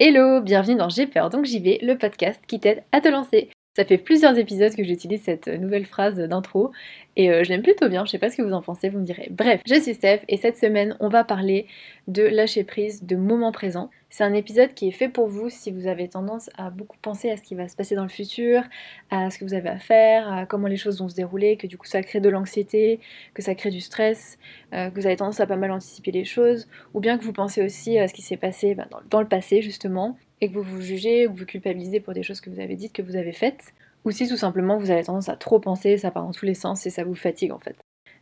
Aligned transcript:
Hello, 0.00 0.40
bienvenue 0.40 0.74
dans 0.74 0.88
J'ai 0.88 1.06
peur 1.06 1.30
donc 1.30 1.44
j'y 1.44 1.60
vais, 1.60 1.78
le 1.80 1.96
podcast 1.96 2.40
qui 2.48 2.58
t'aide 2.58 2.82
à 2.90 3.00
te 3.00 3.06
lancer. 3.06 3.50
Ça 3.76 3.84
fait 3.84 3.98
plusieurs 3.98 4.38
épisodes 4.38 4.72
que 4.74 4.84
j'utilise 4.84 5.22
cette 5.22 5.48
nouvelle 5.48 5.84
phrase 5.84 6.16
d'intro 6.16 6.70
et 7.16 7.30
euh, 7.30 7.42
je 7.42 7.48
l'aime 7.48 7.62
plutôt 7.62 7.88
bien, 7.88 8.04
je 8.04 8.10
sais 8.12 8.18
pas 8.18 8.30
ce 8.30 8.36
que 8.36 8.42
vous 8.42 8.52
en 8.52 8.62
pensez, 8.62 8.88
vous 8.88 9.00
me 9.00 9.04
direz. 9.04 9.28
Bref, 9.30 9.60
je 9.66 9.74
suis 9.80 9.94
Steph 9.94 10.20
et 10.28 10.36
cette 10.36 10.56
semaine 10.56 10.96
on 11.00 11.08
va 11.08 11.24
parler 11.24 11.66
de 12.06 12.22
lâcher 12.22 12.62
prise, 12.62 13.04
de 13.04 13.16
moment 13.16 13.50
présent. 13.50 13.90
C'est 14.10 14.22
un 14.22 14.32
épisode 14.32 14.74
qui 14.74 14.86
est 14.86 14.92
fait 14.92 15.08
pour 15.08 15.26
vous 15.26 15.50
si 15.50 15.72
vous 15.72 15.88
avez 15.88 16.08
tendance 16.08 16.50
à 16.56 16.70
beaucoup 16.70 16.96
penser 17.02 17.32
à 17.32 17.36
ce 17.36 17.42
qui 17.42 17.56
va 17.56 17.66
se 17.66 17.74
passer 17.74 17.96
dans 17.96 18.04
le 18.04 18.08
futur, 18.08 18.62
à 19.10 19.28
ce 19.30 19.38
que 19.38 19.44
vous 19.44 19.54
avez 19.54 19.70
à 19.70 19.80
faire, 19.80 20.32
à 20.32 20.46
comment 20.46 20.68
les 20.68 20.76
choses 20.76 21.00
vont 21.00 21.08
se 21.08 21.16
dérouler, 21.16 21.56
que 21.56 21.66
du 21.66 21.76
coup 21.76 21.86
ça 21.86 22.00
crée 22.00 22.20
de 22.20 22.28
l'anxiété, 22.28 23.00
que 23.34 23.42
ça 23.42 23.56
crée 23.56 23.70
du 23.70 23.80
stress, 23.80 24.38
euh, 24.72 24.88
que 24.90 25.00
vous 25.00 25.06
avez 25.06 25.16
tendance 25.16 25.40
à 25.40 25.46
pas 25.46 25.56
mal 25.56 25.72
anticiper 25.72 26.12
les 26.12 26.24
choses, 26.24 26.68
ou 26.94 27.00
bien 27.00 27.18
que 27.18 27.24
vous 27.24 27.32
pensez 27.32 27.60
aussi 27.60 27.98
à 27.98 28.06
ce 28.06 28.14
qui 28.14 28.22
s'est 28.22 28.36
passé 28.36 28.76
bah, 28.76 28.86
dans, 29.10 29.20
le 29.20 29.26
passé 29.26 29.62
justement, 29.62 30.16
que 30.48 30.54
vous 30.54 30.62
vous 30.62 30.80
jugez 30.80 31.26
ou 31.26 31.34
vous 31.34 31.46
culpabilisez 31.46 32.00
pour 32.00 32.14
des 32.14 32.22
choses 32.22 32.40
que 32.40 32.50
vous 32.50 32.60
avez 32.60 32.76
dites, 32.76 32.92
que 32.92 33.02
vous 33.02 33.16
avez 33.16 33.32
faites, 33.32 33.74
ou 34.04 34.10
si 34.10 34.28
tout 34.28 34.36
simplement 34.36 34.76
vous 34.76 34.90
avez 34.90 35.04
tendance 35.04 35.28
à 35.28 35.36
trop 35.36 35.58
penser, 35.58 35.96
ça 35.96 36.10
part 36.10 36.24
dans 36.24 36.32
tous 36.32 36.46
les 36.46 36.54
sens 36.54 36.86
et 36.86 36.90
ça 36.90 37.04
vous 37.04 37.14
fatigue 37.14 37.52
en 37.52 37.58
fait. 37.58 37.76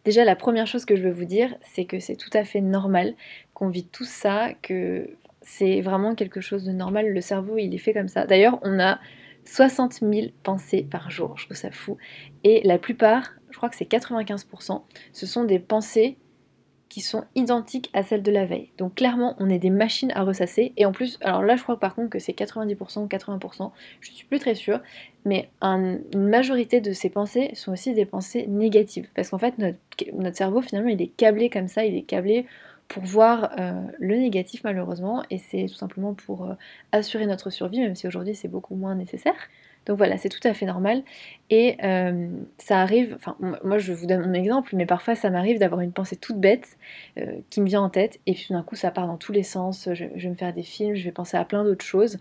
Déjà, 0.04 0.24
la 0.24 0.34
première 0.34 0.66
chose 0.66 0.84
que 0.84 0.96
je 0.96 1.02
veux 1.02 1.12
vous 1.12 1.24
dire, 1.24 1.54
c'est 1.62 1.84
que 1.84 2.00
c'est 2.00 2.16
tout 2.16 2.30
à 2.32 2.44
fait 2.44 2.60
normal 2.60 3.14
qu'on 3.54 3.68
vit 3.68 3.86
tout 3.86 4.04
ça, 4.04 4.52
que 4.60 5.10
c'est 5.42 5.80
vraiment 5.80 6.14
quelque 6.14 6.40
chose 6.40 6.64
de 6.64 6.72
normal. 6.72 7.08
Le 7.08 7.20
cerveau, 7.20 7.56
il 7.58 7.74
est 7.74 7.78
fait 7.78 7.92
comme 7.92 8.08
ça. 8.08 8.26
D'ailleurs, 8.26 8.58
on 8.62 8.80
a 8.80 8.98
60 9.44 10.00
000 10.00 10.28
pensées 10.42 10.86
par 10.88 11.10
jour. 11.10 11.36
Je 11.38 11.46
trouve 11.46 11.56
ça 11.56 11.70
fou. 11.70 11.98
Et 12.42 12.62
la 12.64 12.78
plupart, 12.78 13.32
je 13.50 13.56
crois 13.56 13.68
que 13.68 13.76
c'est 13.76 13.90
95%, 13.90 14.82
ce 15.12 15.26
sont 15.26 15.44
des 15.44 15.58
pensées 15.58 16.16
qui 16.92 17.00
sont 17.00 17.24
identiques 17.34 17.88
à 17.94 18.02
celles 18.02 18.22
de 18.22 18.30
la 18.30 18.44
veille. 18.44 18.68
Donc 18.76 18.96
clairement, 18.96 19.34
on 19.38 19.48
est 19.48 19.58
des 19.58 19.70
machines 19.70 20.12
à 20.14 20.24
ressasser. 20.24 20.74
Et 20.76 20.84
en 20.84 20.92
plus, 20.92 21.18
alors 21.22 21.42
là, 21.42 21.56
je 21.56 21.62
crois 21.62 21.80
par 21.80 21.94
contre 21.94 22.10
que 22.10 22.18
c'est 22.18 22.34
90% 22.34 22.98
ou 22.98 23.06
80%, 23.06 23.70
je 24.02 24.10
suis 24.10 24.26
plus 24.26 24.38
très 24.38 24.54
sûre, 24.54 24.78
mais 25.24 25.48
une 25.62 26.02
majorité 26.12 26.82
de 26.82 26.92
ces 26.92 27.08
pensées 27.08 27.50
sont 27.54 27.72
aussi 27.72 27.94
des 27.94 28.04
pensées 28.04 28.46
négatives. 28.46 29.08
Parce 29.14 29.30
qu'en 29.30 29.38
fait, 29.38 29.54
notre, 29.56 30.36
cerveau, 30.36 30.60
finalement, 30.60 30.90
il 30.90 31.00
est 31.00 31.06
câblé 31.06 31.48
comme 31.48 31.66
ça, 31.66 31.86
il 31.86 31.96
est 31.96 32.02
câblé 32.02 32.44
pour 32.88 33.04
voir 33.04 33.52
euh, 33.58 33.72
le 33.98 34.16
négatif 34.18 34.62
malheureusement 34.62 35.22
et 35.30 35.38
c'est 35.38 35.64
tout 35.68 35.76
simplement 35.76 36.12
pour 36.12 36.44
euh, 36.44 36.54
assurer 36.90 37.24
notre 37.24 37.48
survie 37.48 37.80
même 37.80 37.94
si 37.94 38.06
aujourd'hui 38.06 38.34
c'est 38.34 38.48
beaucoup 38.48 38.74
moins 38.74 38.94
nécessaire. 38.94 39.48
Donc 39.86 39.96
voilà, 39.96 40.16
c'est 40.16 40.28
tout 40.28 40.46
à 40.46 40.54
fait 40.54 40.66
normal. 40.66 41.02
Et 41.50 41.76
euh, 41.84 42.28
ça 42.58 42.80
arrive, 42.80 43.14
enfin 43.16 43.36
moi 43.62 43.78
je 43.78 43.92
vous 43.92 44.06
donne 44.06 44.26
mon 44.26 44.32
exemple, 44.32 44.74
mais 44.74 44.86
parfois 44.86 45.14
ça 45.14 45.28
m'arrive 45.28 45.58
d'avoir 45.58 45.82
une 45.82 45.92
pensée 45.92 46.16
toute 46.16 46.38
bête 46.38 46.78
euh, 47.18 47.26
qui 47.50 47.60
me 47.60 47.66
vient 47.66 47.82
en 47.82 47.90
tête, 47.90 48.20
et 48.26 48.32
puis 48.32 48.46
d'un 48.50 48.62
coup 48.62 48.74
ça 48.74 48.90
part 48.90 49.06
dans 49.06 49.18
tous 49.18 49.32
les 49.32 49.42
sens, 49.42 49.88
je, 49.92 50.04
vais 50.06 50.28
me 50.30 50.34
faire 50.34 50.54
des 50.54 50.62
films, 50.62 50.94
je 50.94 51.04
vais 51.04 51.12
penser 51.12 51.36
à 51.36 51.44
plein 51.44 51.62
d'autres 51.64 51.84
choses, 51.84 52.18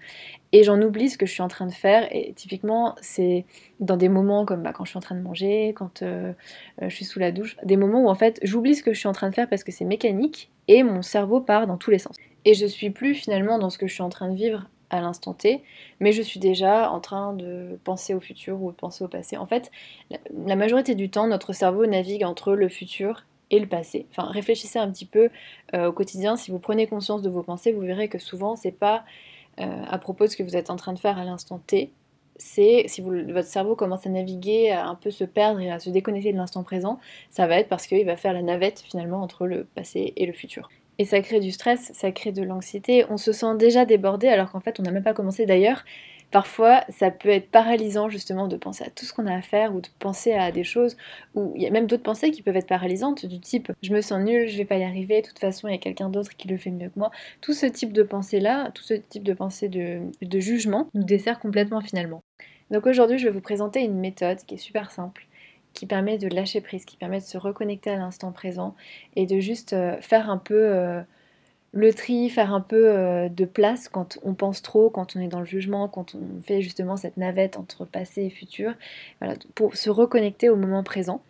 et 0.52 0.64
j'en 0.64 0.82
oublie 0.82 1.10
ce 1.10 1.18
que 1.18 1.26
je 1.26 1.32
suis 1.32 1.42
en 1.42 1.48
train 1.48 1.66
de 1.66 1.72
faire, 1.72 2.14
et 2.14 2.34
typiquement 2.34 2.96
c'est 3.02 3.46
dans 3.80 3.96
des 3.96 4.10
moments 4.10 4.44
comme 4.44 4.64
bah, 4.64 4.74
quand 4.74 4.84
je 4.84 4.90
suis 4.90 4.98
en 4.98 5.02
train 5.02 5.16
de 5.16 5.22
manger, 5.22 5.74
quand 5.78 6.02
euh, 6.02 6.34
je 6.82 6.94
suis 6.94 7.06
sous 7.06 7.20
la 7.20 7.32
douche, 7.32 7.56
des 7.64 7.78
moments 7.78 8.04
où 8.04 8.10
en 8.10 8.16
fait 8.16 8.38
j'oublie 8.44 8.76
ce 8.76 8.84
que 8.84 8.94
je 8.94 9.00
suis 9.00 9.08
en 9.08 9.14
train 9.14 9.30
de 9.30 9.36
faire 9.36 9.48
parce 9.48 9.64
que 9.64 9.72
c'est 9.72 9.86
mécanique, 9.86 10.50
et 10.68 10.84
mon 10.84 11.02
cerveau 11.02 11.40
part 11.40 11.68
dans 11.68 11.78
tous 11.78 11.92
les 11.92 12.00
sens. 12.00 12.18
Et 12.44 12.54
je 12.54 12.66
suis 12.66 12.90
plus 12.90 13.14
finalement 13.14 13.60
dans 13.60 13.70
ce 13.70 13.78
que 13.78 13.88
je 13.88 13.94
suis 13.94 14.04
en 14.04 14.10
train 14.10 14.30
de 14.30 14.36
vivre 14.36 14.68
à 14.92 15.02
l'instant 15.02 15.34
T, 15.34 15.64
mais 16.00 16.12
je 16.12 16.22
suis 16.22 16.40
déjà 16.40 16.92
en 16.92 17.00
train 17.00 17.34
de 17.34 17.80
penser 17.84 18.14
au 18.14 18.20
futur 18.20 18.62
ou 18.62 18.72
de 18.72 18.76
penser 18.76 19.04
au 19.04 19.08
passé. 19.08 19.38
En 19.38 19.48
fait, 19.48 19.72
la 20.46 20.56
majorité 20.56 20.94
du 20.94 21.10
temps, 21.10 21.28
notre 21.28 21.54
cerveau 21.54 21.86
navigue 21.88 22.24
entre 22.24 22.54
le 22.54 22.68
futur 22.70 23.26
et 23.50 23.60
le 23.60 23.68
passé. 23.68 24.06
Enfin, 24.12 24.30
réfléchissez 24.30 24.80
un 24.80 24.92
petit 24.92 25.06
peu 25.06 25.30
euh, 25.74 25.88
au 25.88 25.94
quotidien. 25.94 26.36
Si 26.36 26.52
vous 26.52 26.60
prenez 26.60 26.88
conscience 26.88 27.22
de 27.22 27.30
vos 27.30 27.42
pensées, 27.42 27.72
vous 27.72 27.82
verrez 27.82 28.10
que 28.10 28.20
souvent, 28.20 28.56
c'est 28.56 28.72
pas 28.72 29.04
euh, 29.60 29.84
à 29.88 29.98
propos 29.98 30.26
de 30.26 30.30
ce 30.30 30.38
que 30.38 30.44
vous 30.44 30.56
êtes 30.56 30.70
en 30.70 30.76
train 30.76 30.94
de 30.94 31.00
faire 31.00 31.18
à 31.18 31.24
l'instant 31.24 31.60
T. 31.66 31.92
C'est 32.38 32.86
si 32.88 33.02
votre 33.02 33.48
cerveau 33.48 33.76
commence 33.76 34.08
à 34.08 34.10
naviguer, 34.10 34.72
à 34.72 34.88
un 34.88 34.96
peu 34.96 35.12
se 35.12 35.24
perdre 35.24 35.60
et 35.60 35.70
à 35.70 35.80
se 35.80 35.90
déconnecter 35.90 36.32
de 36.32 36.38
l'instant 36.38 36.64
présent, 36.64 37.00
ça 37.30 37.46
va 37.46 37.58
être 37.58 37.70
parce 37.70 37.88
qu'il 37.88 38.06
va 38.06 38.18
faire 38.18 38.34
la 38.34 38.42
navette 38.42 38.80
finalement 38.80 39.22
entre 39.22 39.46
le 39.46 39.66
passé 39.66 40.14
et 40.16 40.26
le 40.26 40.34
futur. 40.34 40.70
Et 41.02 41.06
ça 41.06 41.20
crée 41.22 41.40
du 41.40 41.50
stress, 41.50 41.90
ça 41.96 42.12
crée 42.12 42.32
de 42.32 42.44
l'anxiété. 42.44 43.08
On 43.10 43.18
se 43.18 43.32
sent 43.32 43.58
déjà 43.58 43.86
débordé 43.86 44.28
alors 44.28 44.52
qu'en 44.52 44.60
fait 44.60 44.80
on 44.80 44.84
n'a 44.84 44.92
même 44.92 45.02
pas 45.02 45.16
commencé 45.16 45.48
d'ailleurs. 45.48 45.84
Parfois, 46.30 46.84
ça 46.90 47.10
peut 47.10 47.30
être 47.30 47.50
paralysant 47.50 48.08
justement 48.08 48.48
de 48.48 48.56
penser 48.56 48.84
à 48.84 48.92
tout 48.92 49.06
ce 49.06 49.12
qu'on 49.12 49.26
a 49.26 49.34
à 49.34 49.42
faire 49.42 49.74
ou 49.74 49.82
de 49.82 49.88
penser 49.98 50.34
à 50.34 50.52
des 50.52 50.64
choses 50.64 50.98
où 51.34 51.54
il 51.56 51.64
y 51.64 51.66
a 51.66 51.72
même 51.72 51.88
d'autres 51.88 52.04
pensées 52.04 52.30
qui 52.30 52.44
peuvent 52.44 52.56
être 52.56 52.68
paralysantes 52.68 53.26
du 53.26 53.40
type 53.40 53.72
je 53.82 53.92
me 53.92 54.02
sens 54.02 54.24
nul, 54.24 54.48
je 54.48 54.56
vais 54.58 54.66
pas 54.66 54.78
y 54.78 54.84
arriver, 54.84 55.24
de 55.24 55.28
toute 55.28 55.40
façon 55.40 55.68
il 55.68 55.72
y 55.72 55.76
a 55.76 55.80
quelqu'un 55.80 56.10
d'autre 56.10 56.38
qui 56.38 56.48
le 56.48 56.58
fait 56.58 56.70
mieux 56.70 56.90
que 56.90 57.00
moi. 57.00 57.10
Tout 57.42 57.54
ce 57.54 57.66
type 57.66 57.94
de 57.94 58.04
pensée-là, 58.04 58.70
tout 58.70 58.84
ce 58.84 58.94
type 58.94 59.24
de 59.24 59.34
pensée 59.34 59.70
de 59.70 60.40
jugement 60.40 60.88
nous 60.94 61.04
dessert 61.04 61.40
complètement 61.40 61.82
finalement. 61.82 62.22
Donc 62.70 62.86
aujourd'hui, 62.86 63.18
je 63.18 63.26
vais 63.26 63.34
vous 63.34 63.42
présenter 63.42 63.82
une 63.82 64.00
méthode 64.00 64.38
qui 64.46 64.54
est 64.54 64.58
super 64.58 64.92
simple 64.92 65.26
qui 65.74 65.86
permet 65.86 66.18
de 66.18 66.28
lâcher 66.28 66.62
prise, 66.62 66.86
qui 66.86 66.98
permet 66.98 67.20
de 67.20 67.26
se 67.26 67.38
reconnecter 67.38 67.92
à 67.92 67.98
l'instant 67.98 68.32
présent 68.32 68.76
et 69.16 69.26
de 69.26 69.40
juste 69.40 69.74
euh, 69.74 70.00
faire 70.02 70.30
un 70.30 70.38
peu 70.38 70.56
euh, 70.56 71.02
le 71.74 71.94
tri, 71.94 72.30
faire 72.30 72.54
un 72.54 72.62
peu 72.62 72.90
euh, 72.90 73.30
de 73.30 73.46
place 73.46 73.88
quand 73.88 74.18
on 74.24 74.34
pense 74.34 74.62
trop, 74.62 74.90
quand 74.90 75.16
on 75.16 75.22
est 75.22 75.28
dans 75.28 75.40
le 75.40 75.46
jugement, 75.46 75.88
quand 75.88 76.16
on 76.16 76.42
fait 76.42 76.62
justement 76.62 76.98
cette 76.98 77.18
navette 77.18 77.58
entre 77.58 77.86
passé 77.86 78.24
et 78.24 78.30
futur, 78.30 78.74
pour 79.56 79.76
se 79.76 79.90
reconnecter 79.90 80.50
au 80.50 80.56
moment 80.56 80.84
présent. 80.84 81.22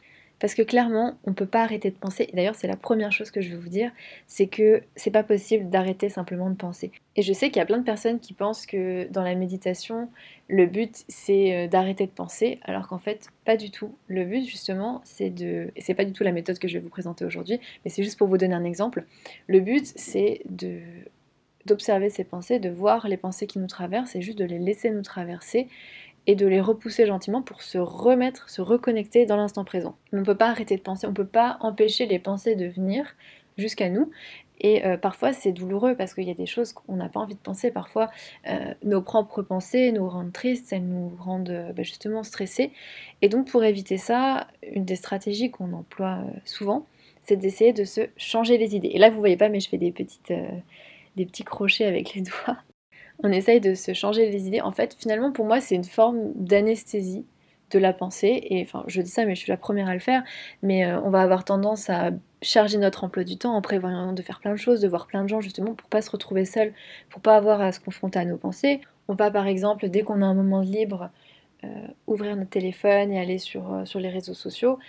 Parce 0.41 0.56
que 0.56 0.63
clairement, 0.63 1.13
on 1.24 1.29
ne 1.29 1.35
peut 1.35 1.46
pas 1.46 1.62
arrêter 1.62 1.91
de 1.91 1.96
penser. 1.96 2.28
D'ailleurs, 2.34 2.56
c'est 2.56 2.68
la 2.68 2.75
première 2.75 3.12
chose 3.12 3.29
que 3.29 3.41
je 3.41 3.50
vais 3.52 3.56
vous 3.56 3.69
dire, 3.69 3.91
c'est 4.25 4.47
que 4.47 4.81
c'est 4.96 5.12
pas 5.12 5.22
possible 5.22 5.69
d'arrêter 5.69 6.09
simplement 6.09 6.50
de 6.50 6.56
penser. 6.56 6.91
Et 7.16 7.22
je 7.22 7.31
sais 7.31 7.50
qu'il 7.50 7.57
y 7.57 7.62
a 7.62 7.66
plein 7.68 7.78
de 7.78 7.84
personnes 7.84 8.19
qui 8.19 8.34
pensent 8.34 8.66
que 8.66 9.07
dans 9.12 9.22
la 9.22 9.35
méditation, 9.35 10.09
le 10.47 10.66
but 10.66 11.03
c'est 11.07 11.56
euh, 11.56 11.68
d'arrêter 11.68 12.07
de 12.07 12.12
penser, 12.12 12.59
alors 12.63 12.88
qu'en 12.88 12.97
fait, 12.97 13.29
pas 13.46 13.56
du 13.56 13.69
tout. 13.69 13.94
Le 14.07 14.25
but 14.25 14.44
justement, 14.44 15.02
c'est 15.03 15.29
de. 15.29 15.72
Et 15.75 15.81
c'est 15.81 15.94
pas 15.94 16.06
du 16.06 16.12
tout 16.12 16.24
la 16.24 16.31
méthode 16.31 16.58
que 16.58 16.68
je 16.68 16.73
vais 16.73 16.79
vous 16.79 16.90
présenter 16.90 17.23
aujourd'hui, 17.23 17.59
mais 17.85 17.91
c'est 17.91 18.03
juste 18.03 18.18
pour 18.18 18.28
vous 18.28 18.40
donner 18.40 18.56
un 18.56 18.66
exemple. 18.66 19.06
Le 19.46 19.59
but, 19.59 19.94
c'est 19.96 20.41
de 20.50 20.79
d'observer 21.68 22.09
ces 22.09 22.23
pensées, 22.23 22.58
de 22.58 22.69
voir 22.69 23.08
les 23.08 23.18
pensées 23.18 23.46
qui 23.46 23.59
nous 23.59 23.68
traversent 23.68 24.16
et 24.16 24.22
juste 24.22 24.40
de 24.40 24.46
les 24.46 24.58
laisser 24.58 24.90
nous 24.90 25.03
traverser 25.03 25.68
et 26.28 26.36
de 26.36 26.46
les 26.46 26.62
repousser 26.62 27.06
gentiment 27.06 27.42
pour 27.42 27.62
se 27.62 27.78
remettre, 27.78 28.50
se 28.50 28.62
reconnecter 28.62 29.26
dans 29.26 29.38
l'instant 29.38 29.64
présent. 29.64 29.96
on 30.14 30.18
ne 30.18 30.24
peut 30.24 30.36
pas 30.36 30.50
arrêter 30.50 30.76
de 30.76 30.82
penser, 30.82 31.08
on 31.08 31.12
ne 31.12 31.16
peut 31.16 31.26
pas 31.26 31.58
empêcher 31.62 32.06
les 32.06 32.20
pensées 32.20 32.56
de 32.56 32.68
venir 32.68 33.16
jusqu'à 33.58 33.90
nous. 33.90 34.12
Et 34.64 34.86
euh, 34.86 34.96
parfois 34.96 35.34
c'est 35.34 35.52
douloureux 35.52 35.96
parce 35.96 36.14
qu'il 36.14 36.26
y 36.26 36.32
a 36.32 36.36
des 36.36 36.46
choses 36.46 36.72
qu'on 36.72 36.96
n'a 36.96 37.09
pas 37.09 37.20
envie 37.20 37.34
de 37.34 37.40
penser. 37.40 37.72
Parfois 37.72 38.12
euh, 38.48 38.74
nos 38.84 39.02
propres 39.02 39.42
pensées 39.42 39.92
nous 39.92 40.08
rendent 40.08 40.32
tristes, 40.32 40.72
elles 40.72 40.88
nous 40.88 41.12
rendent 41.20 41.50
euh, 41.50 41.74
bah, 41.74 41.82
justement 41.82 42.24
stressés. 42.24 42.72
Et 43.24 43.30
donc 43.30 43.50
pour 43.50 43.64
éviter 43.64 43.98
ça, 43.98 44.48
une 44.72 44.86
des 44.86 44.96
stratégies 44.96 45.50
qu'on 45.50 45.74
emploie 45.74 46.20
souvent, 46.46 46.86
c'est 47.24 47.38
d'essayer 47.38 47.74
de 47.74 47.84
se 47.86 48.02
changer 48.18 48.59
les 48.59 48.76
idées. 48.76 48.92
Et 48.94 49.00
là 49.00 49.09
vous 49.09 49.20
voyez 49.20 49.38
pas 49.38 49.50
mais 49.50 49.59
je 49.59 49.70
fais 49.70 49.80
des 49.80 49.92
des 51.18 51.26
petits 51.26 51.44
crochets 51.44 51.86
avec 51.86 52.14
les 52.14 52.22
doigts 52.46 52.58
on 53.24 53.32
essaye 53.32 53.62
de 53.62 53.74
se 53.74 53.94
changer 53.94 54.30
les 54.30 54.48
idées. 54.48 54.62
En 54.62 54.72
fait, 54.72 54.96
finalement, 55.00 55.32
pour 55.32 55.46
moi, 55.46 55.62
c'est 55.62 55.76
une 55.76 55.84
forme 55.84 56.32
d'anesthésie 56.36 57.26
de 57.72 57.80
la 57.80 57.94
pensée. 57.94 58.42
Et 58.50 58.62
enfin, 58.64 58.84
je 58.88 59.02
dis 59.02 59.09
ça, 59.09 59.26
mais 59.26 59.36
je 59.36 59.42
suis 59.42 59.52
la 59.52 59.58
première 59.58 59.88
à 59.88 59.94
le 59.94 60.00
faire. 60.00 60.24
Mais 60.62 60.86
euh, 60.86 61.00
on 61.02 61.09
va 61.09 61.22
avoir 61.22 61.46
tendance 61.46 61.90
à 61.90 62.12
charger 62.42 62.78
notre 62.78 63.04
emploi 63.04 63.24
du 63.24 63.38
temps 63.38 63.56
en 63.56 63.62
prévoyant 63.62 64.14
de 64.14 64.22
faire 64.22 64.40
plein 64.40 64.52
de 64.52 64.58
choses, 64.58 64.82
de 64.82 64.88
voir 64.88 65.08
plein 65.08 65.24
de 65.24 65.30
gens, 65.30 65.42
justement, 65.42 65.74
pour 65.74 65.90
pas 65.90 66.02
se 66.02 66.12
retrouver 66.12 66.46
seul, 66.46 66.74
pour 67.09 67.22
pas 67.22 67.38
avoir 67.38 67.62
à 67.62 67.72
se 67.72 67.80
confronter 67.80 68.20
à 68.20 68.26
nos 68.26 68.38
pensées. 68.38 68.82
On 69.08 69.14
va, 69.14 69.32
par 69.32 69.48
exemple, 69.48 69.90
dès 69.90 70.03
qu'on 70.03 70.22
a 70.22 70.26
un 70.26 70.34
moment 70.34 70.62
libre, 70.62 71.09
euh, 71.64 71.68
ouvrir 72.08 72.36
notre 72.36 72.50
téléphone 72.50 73.12
et 73.12 73.20
aller 73.20 73.38
sur, 73.38 73.72
euh, 73.74 73.86
sur 73.86 74.00
les 74.00 74.09
réseaux 74.09 74.34
sociaux 74.34 74.80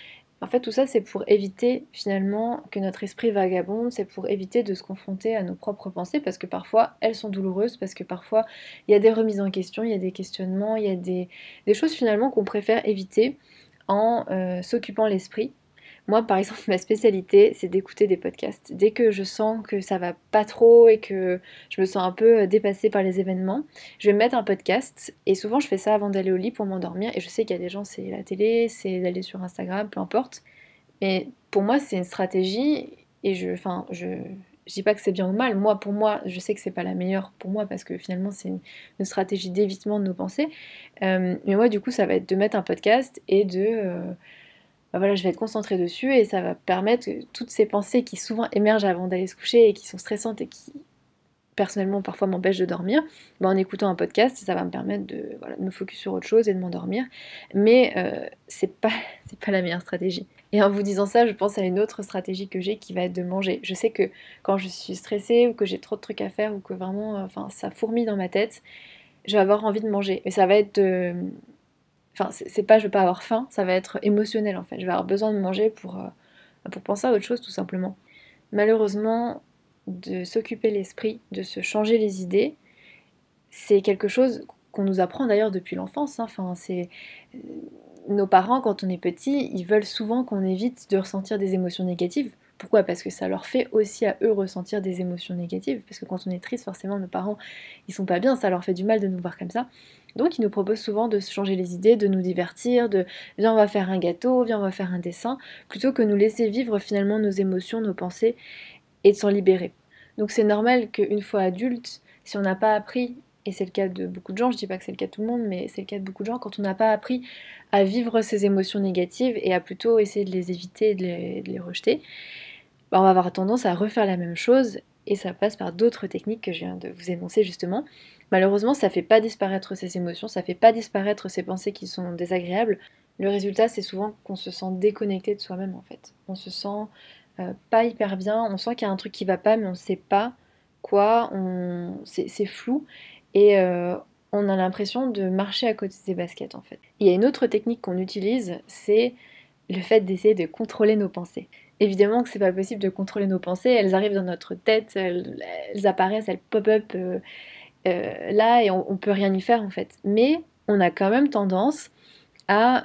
en 0.42 0.48
fait, 0.48 0.58
tout 0.58 0.72
ça, 0.72 0.88
c'est 0.88 1.00
pour 1.00 1.22
éviter 1.28 1.86
finalement 1.92 2.64
que 2.72 2.80
notre 2.80 3.04
esprit 3.04 3.30
vagabonde, 3.30 3.92
c'est 3.92 4.04
pour 4.04 4.28
éviter 4.28 4.64
de 4.64 4.75
se 4.75 4.82
confronter 4.82 5.36
à 5.36 5.44
nos 5.44 5.54
propres 5.54 5.88
pensées, 5.88 6.19
parce 6.19 6.36
que 6.36 6.48
parfois, 6.48 6.94
elles 7.00 7.14
sont 7.14 7.28
douloureuses, 7.28 7.76
parce 7.76 7.94
que 7.94 8.03
parfois, 8.03 8.44
il 8.88 8.92
y 8.92 8.94
a 8.97 8.98
des 8.98 9.12
remises 9.12 9.40
en 9.40 9.52
question, 9.52 9.84
il 9.84 9.90
y 9.90 9.94
a 9.94 9.99
des 9.99 10.11
questionnements, 10.11 10.75
il 10.75 10.84
y 10.84 10.90
a 10.90 10.96
des, 10.96 11.28
choses 11.75 11.93
finalement 11.93 12.31
qu'on 12.31 12.43
préfère 12.43 12.87
éviter 12.88 13.38
en 13.87 14.25
euh, 14.31 14.62
s'occupant 14.62 15.06
l'esprit 15.06 15.52
moi, 16.08 16.22
par 16.22 16.38
exemple, 16.38 16.60
ma 16.69 16.78
spécialité, 16.78 17.52
c'est 17.54 17.69
d'écouter 17.69 18.06
des 18.06 18.16
podcasts. 18.16 18.72
Dès 18.72 18.90
que 18.90 19.10
je 19.10 19.22
sens 19.22 19.64
que 19.66 19.81
ça 19.81 19.99
va 19.99 20.14
pas 20.31 20.44
trop 20.44 20.88
et 20.88 20.99
que 20.99 21.40
je 21.70 21.81
me 21.81 21.87
sens 21.87 22.02
un 22.02 22.12
peu 22.12 22.40
euh, 22.40 22.46
dépassée 22.46 22.90
par 22.90 23.02
les 23.02 23.20
événements, 23.20 23.64
je 23.99 24.10
vais 24.10 24.16
mettre 24.16 24.34
un 24.34 24.43
podcast. 24.43 25.14
Et 25.26 25.34
souvent, 25.34 25.60
je 25.60 25.69
fais 25.69 25.78
ça 25.78 25.94
avant 25.94 26.10
d'aller 26.10 26.32
au 26.32 26.37
lit 26.37 26.50
pour 26.50 26.66
m'endormir. 26.66 27.12
Et 27.14 27.20
je 27.20 27.28
sais 27.28 27.44
qu'il 27.44 27.56
y 27.56 27.58
a 27.58 27.62
des 27.62 27.69
gens, 27.69 27.84
c'est 27.84 28.10
la 28.10 28.22
télé, 28.22 28.69
c'est 28.69 29.00
d'aller 29.00 29.22
sur 29.22 29.43
Instagram, 29.43 29.88
peu 29.88 30.00
importe. 30.00 30.43
Mais 31.00 31.28
pour 31.50 31.62
moi, 31.62 31.78
c'est 31.78 31.96
une 31.96 32.05
stratégie. 32.05 32.90
Et 33.25 33.34
je, 33.34 33.50
enfin, 33.50 33.87
je, 33.90 34.06
dis 34.66 34.82
pas 34.82 34.94
que 34.94 35.00
c'est 35.00 35.12
bien 35.12 35.28
ou 35.28 35.32
mal. 35.32 35.56
Moi, 35.56 35.78
pour 35.78 35.93
moi, 35.93 36.20
je 36.26 36.38
sais 36.40 36.55
que 36.55 36.60
c'est 36.60 36.70
pas 36.70 36.82
la 36.82 36.94
meilleure 36.94 37.32
pour 37.38 37.50
moi 37.50 37.66
parce 37.66 37.84
que 37.84 37.98
finalement, 37.98 38.31
c'est 38.31 38.48
une, 38.48 38.60
stratégie 39.05 39.50
d'évitement 39.50 39.98
de 40.00 40.05
nos 40.05 40.14
pensées. 40.14 40.48
Euh, 41.02 41.37
mais 41.44 41.56
moi, 41.56 41.69
du 41.69 41.81
coup, 41.81 41.90
ça 41.90 42.06
va 42.06 42.14
être 42.14 42.28
de 42.28 42.37
mettre 42.37 42.56
un 42.56 42.62
podcast 42.62 43.20
et 43.28 43.44
de 43.44 43.64
euh, 43.66 44.12
bah 44.99 45.15
je 45.15 45.23
vais 45.23 45.31
être 45.31 45.37
concentrée 45.37 45.79
dessus 45.79 46.15
et 46.15 46.25
ça 46.25 46.43
va 46.43 46.55
permettre 46.55 47.06
que 47.06 47.25
toutes 47.33 47.50
ces 47.50 47.67
pensées 47.67 48.05
qui 48.05 48.17
souvent 48.17 48.47
émergent 48.53 48.85
avant 48.85 49.09
d'aller 49.09 49.27
se 49.27 49.35
coucher 49.35 49.69
et 49.69 49.73
qui 49.73 49.87
sont 49.87 49.99
stressantes 49.99 50.41
et 50.41 50.47
qui 50.47 50.73
personnellement 51.56 52.03
parfois 52.03 52.27
m'empêche 52.27 52.59
de 52.59 52.65
dormir, 52.65 53.03
ben, 53.41 53.50
en 53.50 53.56
écoutant 53.56 53.89
un 53.89 53.94
podcast, 53.94 54.37
ça 54.37 54.55
va 54.55 54.65
me 54.65 54.71
permettre 54.71 55.06
de, 55.06 55.39
me 55.59 55.71
focus 55.71 55.99
sur 55.99 56.12
autre 56.15 56.27
chose 56.27 56.49
et 56.49 56.55
de 56.55 56.59
m'endormir. 56.59 57.05
Mais 57.55 57.93
euh, 57.97 58.27
c'est 58.49 58.75
pas, 58.75 58.93
pas 59.44 59.53
la 59.53 59.62
meilleure 59.62 59.83
stratégie. 59.83 60.27
Et 60.53 60.62
en 60.62 60.71
vous 60.71 60.83
disant 60.83 61.06
ça, 61.06 61.27
je 61.27 61.33
pense 61.33 61.59
à 61.59 61.62
une 61.62 61.79
autre 61.79 62.03
stratégie 62.03 62.49
que 62.49 62.61
j'ai 62.61 62.77
qui 62.77 62.93
va 62.93 63.03
être 63.03 63.12
de 63.12 63.23
manger. 63.23 63.61
Je 63.62 63.75
sais 63.75 63.91
que 63.91 64.11
quand 64.43 64.59
je 64.59 64.69
suis 64.69 64.94
stressée 64.94 65.47
ou 65.47 65.55
que 65.55 65.65
j'ai 65.65 65.79
trop 65.79 65.97
de 65.97 66.00
trucs 66.00 66.21
à 66.21 66.31
faire 66.31 66.55
ou 66.55 66.61
que 66.61 66.75
vraiment 66.75 67.29
ça 67.50 67.71
fourmille 67.71 68.06
dans 68.06 68.17
ma 68.17 68.29
tête, 68.29 68.62
je 69.27 69.35
vais 69.35 69.41
avoir 69.41 69.65
envie 69.65 69.81
de 69.81 69.89
manger. 69.89 70.21
Mais 70.25 70.31
ça 70.31 70.47
va 70.47 70.56
être 70.56 70.75
de, 70.77 71.15
Enfin, 72.14 72.31
c'est 72.31 72.62
pas 72.62 72.79
je 72.79 72.85
vais 72.85 72.91
pas 72.91 73.00
avoir 73.00 73.23
faim, 73.23 73.47
ça 73.50 73.64
va 73.64 73.73
être 73.73 73.99
émotionnel 74.03 74.56
en 74.56 74.64
fait. 74.64 74.79
Je 74.79 74.85
vais 74.85 74.93
avoir 74.93 75.06
besoin 75.06 75.32
de 75.32 75.38
manger 75.38 75.70
pour, 75.70 75.99
euh, 75.99 76.09
pour 76.70 76.82
penser 76.82 77.06
à 77.06 77.12
autre 77.12 77.25
chose 77.25 77.41
tout 77.41 77.50
simplement. 77.50 77.97
Malheureusement, 78.53 79.43
de 79.87 80.25
s'occuper 80.25 80.70
l'esprit, 80.70 81.20
de 81.32 81.43
se 81.43 81.61
changer 81.61 81.99
les 81.99 82.23
idées, 82.23 82.56
c'est 83.50 83.82
quelque 83.82 84.09
chose 84.09 84.47
qu'on 84.73 84.85
nous 84.85 85.00
apprend 85.00 85.26
d'ailleurs 85.26 85.50
depuis 85.50 85.76
l'enfance. 85.76 86.20
Hein. 86.20 86.25
Enfin, 86.25 86.55
c'est 86.55 86.88
euh, 87.35 87.38
nos 88.09 88.26
parents 88.26 88.61
quand 88.61 88.85
on 88.85 88.88
est 88.88 88.99
petit, 88.99 89.50
ils 89.55 89.65
veulent 89.65 89.85
souvent 89.85 90.25
qu'on 90.25 90.44
évite 90.44 90.91
de 90.91 90.99
ressentir 90.99 91.38
des 91.38 91.55
émotions 91.55 91.85
négatives. 91.85 92.32
Pourquoi? 92.62 92.85
Parce 92.85 93.03
que 93.03 93.11
ça 93.11 93.26
leur 93.26 93.44
fait 93.44 93.67
aussi 93.73 94.06
à 94.06 94.17
eux 94.23 94.31
ressentir 94.31 94.81
des 94.81 95.00
émotions 95.00 95.35
négatives. 95.35 95.82
Parce 95.88 95.99
que 95.99 96.05
quand 96.05 96.29
on 96.29 96.31
est 96.31 96.38
triste, 96.38 96.62
forcément, 96.62 96.97
nos 96.97 97.09
parents, 97.09 97.37
ils 97.88 97.93
sont 97.93 98.05
pas 98.05 98.20
bien, 98.20 98.37
ça 98.37 98.50
leur 98.50 98.62
fait 98.62 98.73
du 98.73 98.85
mal 98.85 99.00
de 99.00 99.09
nous 99.09 99.19
voir 99.19 99.37
comme 99.37 99.50
ça. 99.50 99.67
Donc 100.14 100.38
ils 100.38 100.43
nous 100.43 100.49
proposent 100.49 100.79
souvent 100.79 101.09
de 101.09 101.19
changer 101.19 101.56
les 101.56 101.75
idées, 101.75 101.97
de 101.97 102.06
nous 102.06 102.23
divertir, 102.23 102.88
de 102.88 103.05
viens 103.37 103.53
on 103.53 103.56
va 103.56 103.67
faire 103.67 103.91
un 103.91 103.99
gâteau, 103.99 104.44
viens 104.44 104.61
on 104.61 104.62
va 104.62 104.70
faire 104.70 104.94
un 104.94 105.00
dessin, 105.00 105.38
plutôt 105.69 105.93
que 105.93 106.03
nous 106.03 106.14
laisser 106.14 106.50
vivre 106.50 106.79
finalement 106.79 107.19
nos 107.19 107.31
émotions, 107.31 107.81
nos 107.81 107.94
pensées 107.94 108.37
et 109.03 109.11
de 109.11 109.17
s'en 109.17 109.29
libérer. 109.29 109.73
Donc 110.17 110.31
c'est 110.31 110.44
normal 110.44 110.88
qu'une 110.88 111.20
fois 111.20 111.41
adulte, 111.41 112.00
si 112.23 112.37
on 112.37 112.43
n'a 112.43 112.55
pas 112.55 112.76
appris, 112.76 113.17
et 113.44 113.50
c'est 113.50 113.65
le 113.65 113.73
cas 113.73 113.88
de 113.88 114.06
beaucoup 114.06 114.31
de 114.31 114.38
gens, 114.38 114.53
je 114.53 114.56
dis 114.56 114.69
pas 114.69 114.79
que 114.79 114.85
c'est 114.85 114.93
le 114.93 114.97
cas 114.97 115.06
de 115.06 115.11
tout 115.11 115.23
le 115.23 115.26
monde, 115.26 115.43
mais 115.44 115.67
c'est 115.67 115.81
le 115.81 115.87
cas 115.88 115.99
de 115.99 116.05
beaucoup 116.05 116.23
de 116.23 116.29
gens, 116.29 116.38
quand 116.38 116.61
on 116.61 116.62
n'a 116.62 116.75
pas 116.75 116.93
appris 116.93 117.23
à 117.73 117.85
vivre 117.85 118.20
ces 118.20 118.44
émotions 118.44 118.79
négatives 118.79 119.37
et 119.43 119.53
à 119.53 119.61
plutôt 119.61 119.99
essayer 119.99 120.25
de 120.25 120.31
les 120.31 120.50
éviter 120.50 120.94
de 120.94 121.03
les, 121.03 121.58
rejeter, 121.58 122.03
bah, 122.93 123.00
on 123.00 123.03
va 123.03 123.11
avoir 123.11 123.33
tendance 123.33 123.65
à 123.65 123.75
refaire 123.75 124.05
la 124.05 124.19
même 124.19 124.37
chose 124.37 124.79
et 125.06 125.17
ça 125.17 125.33
passe 125.33 125.56
par 125.56 125.73
d'autres 125.73 126.06
techniques 126.06 126.43
que 126.43 126.53
je 126.53 126.61
viens 126.61 126.77
de 126.77 126.91
vous 126.91 127.11
énoncer 127.11 127.43
justement. 127.43 127.85
Malheureusement, 128.31 128.75
ça 128.75 128.91
fait 128.91 129.03
pas 129.03 129.21
disparaître 129.21 129.75
ces 129.75 129.97
émotions, 129.97 130.29
ça 130.29 130.43
fait 130.43 130.55
pas 130.55 130.73
disparaître 130.73 131.29
ces 131.31 131.43
pensées 131.43 131.73
qui 131.73 131.87
sont 131.87 132.12
désagréables. 132.12 132.79
Le 133.19 133.31
résultat, 133.31 133.69
c'est 133.69 133.83
souvent 133.83 134.15
qu'on 134.25 134.37
se 134.37 134.50
sent 134.50 134.67
déconnecté 134.73 135.35
de 135.35 135.41
soi-même 135.41 135.75
en 135.75 135.83
fait. 135.83 136.12
On 136.29 136.35
se 136.35 136.50
sent 136.50 136.87
euh, 137.41 137.53
pas 137.71 137.85
hyper 137.85 138.19
bien, 138.19 138.47
on 138.50 138.59
sent 138.59 138.75
qu'il 138.77 138.87
y 138.87 138.91
a 138.91 138.93
un 138.93 138.97
truc 138.97 139.12
qui 139.12 139.25
va 139.25 139.39
pas, 139.39 139.56
mais 139.56 139.67
on 139.67 139.75
sait 139.75 139.97
pas 139.97 140.35
quoi, 140.83 141.31
c'est 142.05 142.47
flou 142.47 142.85
et 143.35 143.59
euh, 143.59 143.97
on 144.33 144.49
a 144.49 144.56
l'impression 144.56 145.09
de 145.09 145.29
marcher 145.29 145.67
à 145.69 145.75
côté 145.75 145.94
des 146.06 146.15
baskets 146.15 146.55
en 146.55 146.61
fait. 146.61 146.79
Il 147.00 147.06
y 147.06 147.11
a 147.11 147.15
une 147.15 147.25
autre 147.25 147.47
technique 147.47 147.81
qu'on 147.81 147.99
utilise, 147.99 148.59
c'est 148.67 149.15
le 149.71 149.81
fait 149.81 150.00
d'essayer 150.00 150.35
de 150.35 150.47
contrôler 150.47 150.97
nos 150.97 151.09
pensées. 151.09 151.49
Évidemment 151.82 152.23
que 152.23 152.29
c'est 152.29 152.38
pas 152.38 152.52
possible 152.52 152.81
de 152.81 152.88
contrôler 152.88 153.26
nos 153.26 153.40
pensées, 153.40 153.70
elles 153.70 153.96
arrivent 153.96 154.14
dans 154.14 154.23
notre 154.23 154.55
tête, 154.55 154.93
elles, 154.94 155.37
apparaissent, 155.84 156.29
elles 156.29 156.38
pop-up. 156.38 156.93
Euh, 156.94 157.19
euh, 157.88 158.31
là 158.31 158.62
et 158.62 158.70
on, 158.70 158.96
peut 158.96 159.11
rien 159.11 159.34
y 159.34 159.40
faire 159.40 159.61
en 159.62 159.70
fait. 159.70 159.96
Mais 160.05 160.38
on 160.69 160.79
a 160.79 160.93
quand 160.93 161.11
même 161.11 161.29
tendance 161.29 161.90